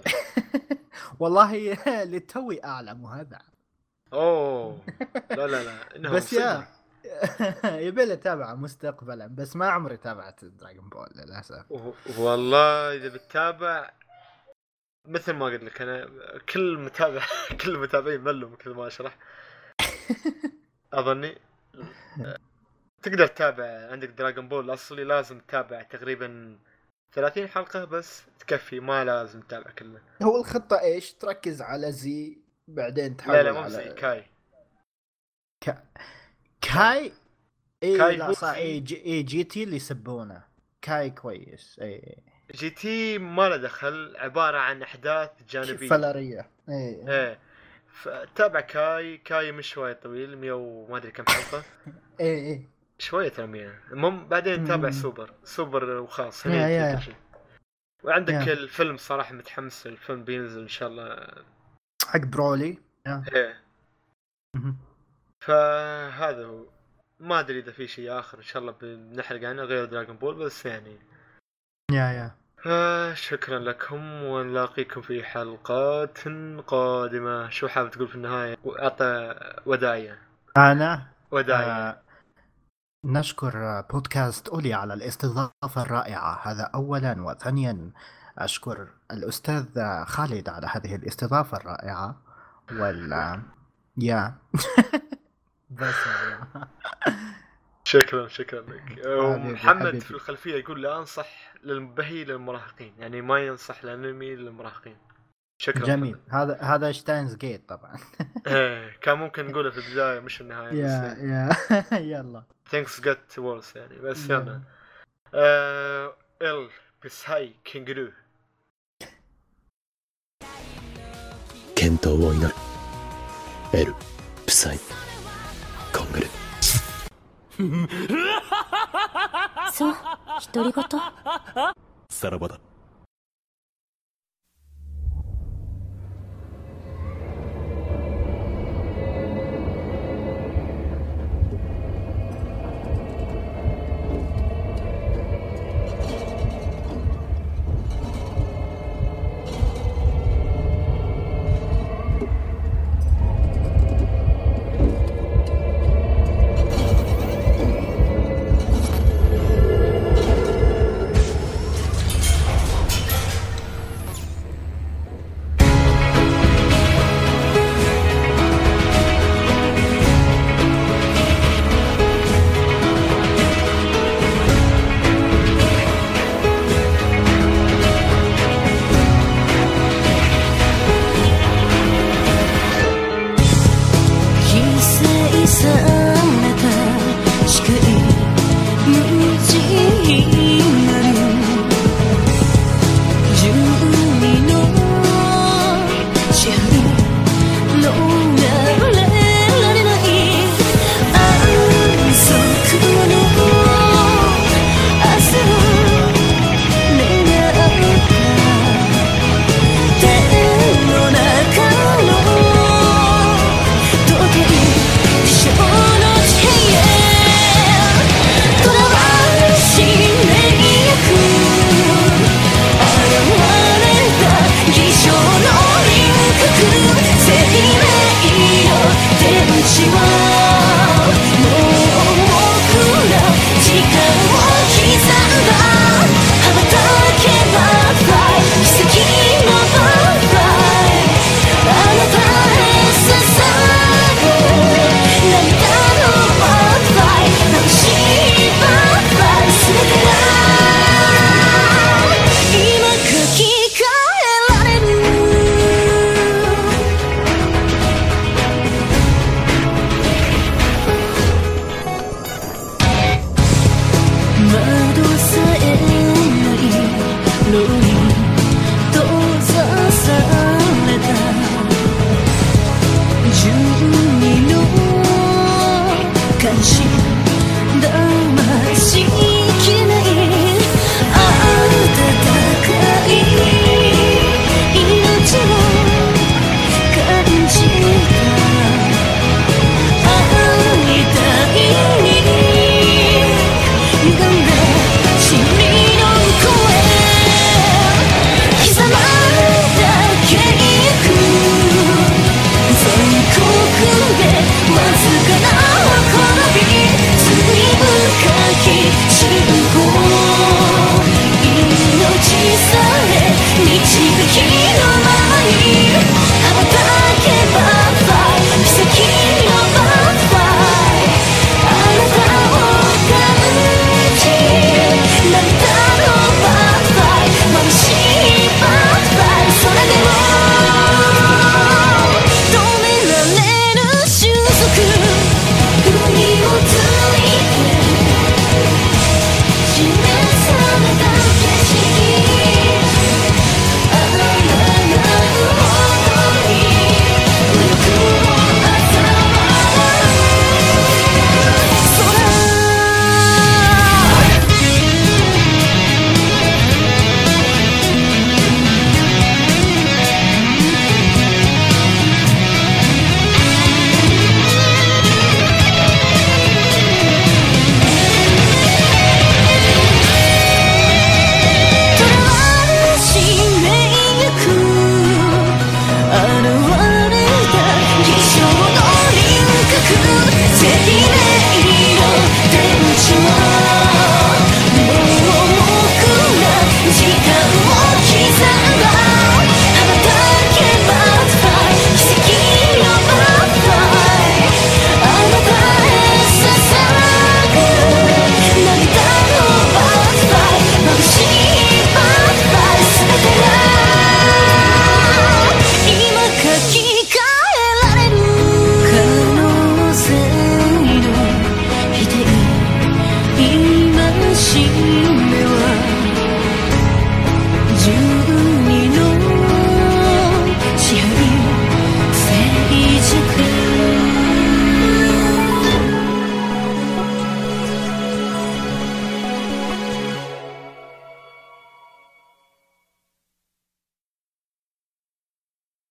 [1.21, 1.75] والله
[2.05, 3.56] لتوي أعلم هذا.
[4.13, 4.79] أوه.
[5.31, 6.33] لا لا لا إنه بس.
[6.33, 6.67] يا
[7.87, 11.65] يبي له تابعة مستقبلا بس ما عمري تابعت دراغون بول للأسف.
[12.19, 13.91] والله إذا بتتابع
[15.09, 16.09] مثل ما قلت لك أنا
[16.53, 17.23] كل متابع
[17.61, 19.19] كل المتابعين ملوا من كل ما أشرح.
[20.93, 21.39] أظني.
[23.03, 26.59] تقدر تتابع عندك دراغون بول الاصلي لازم تتابع تقريبا
[27.13, 30.01] 30 حلقة بس تكفي ما لازم تتابع كله.
[30.23, 32.39] هو الخطة إيش؟ تركز على زي
[32.69, 34.25] بعدين تحول لا لا مو على Z Kai.
[36.61, 37.13] Kai؟
[37.83, 40.43] اي Kai لا صح اي G, اي GT اللي يسبونه.
[40.83, 42.17] Kai كويس اي
[42.55, 45.89] GT ما له دخل عبارة عن أحداث جانبية.
[45.89, 47.39] filler ية اي إيه.
[47.93, 51.65] فتابع Kai Kai مش شوي طويل 100 وما أدري كم حلقة.
[52.21, 52.67] اي اي
[52.99, 54.91] شوية ترى 100 المهم بعدين تابع.
[54.91, 55.35] Super.
[55.45, 56.47] Super وخلاص
[58.05, 58.49] وعندك.
[58.49, 61.27] الفيلم صراحة متحمس الفيلم بينزل إن شاء الله
[62.07, 62.79] حق برولي.
[63.07, 63.57] إيه.
[64.55, 64.77] مهم.
[65.41, 66.65] فهذا هو.
[67.21, 70.67] ما أدري إذا في شيء آخر إن شاء الله بنحرق عنه غير دراغون بول بس
[70.67, 70.99] يعني.
[71.91, 72.31] يا يا.
[72.67, 76.19] آه شكرا لكم ونلاقيكم في حلقات
[76.67, 77.49] قادمة.
[77.51, 79.35] شو حابب تقول في النهاية؟ أعطى
[79.67, 80.19] وداعية
[80.57, 82.03] أنا وداعية آه،
[83.05, 86.41] نشكر آه، بودكاست أولي على الاستضافة الرائعة.
[86.43, 87.91] هذا أولا وثانيا.
[88.39, 89.65] أشكر الأستاذ
[90.05, 92.23] خالد على هذه الاستضافة الرائعة
[92.73, 93.41] وال
[93.97, 94.35] يا.
[95.71, 96.69] بس يا.
[97.85, 99.07] شكرا شكرا لك.
[99.07, 100.01] ومحمد حبيبي.
[100.01, 104.97] في الخلفية يقول لا أنصح للمبهي للمراهقين يعني ما ينصح الأنمي للمراهقين.
[105.59, 106.17] شكرا جميل.
[106.29, 107.97] هذا هذا Steins;Gate طبعا.
[108.47, 111.19] إيه كان ممكن نقوله في البداية مش النهاية يا بس
[111.91, 111.99] يا.
[112.21, 112.43] يلا.
[112.69, 114.31] things get worse يعني بس.
[114.31, 114.61] يلا.
[116.43, 116.69] إل
[117.05, 118.09] بس هاي كينجرو.
[121.87, 122.53] 健闘を祈る。
[123.73, 123.95] エル
[124.45, 124.79] プサイ
[125.97, 126.27] コングル。
[129.73, 129.97] そう
[130.53, 130.85] 独り言
[132.09, 132.59] さらばだ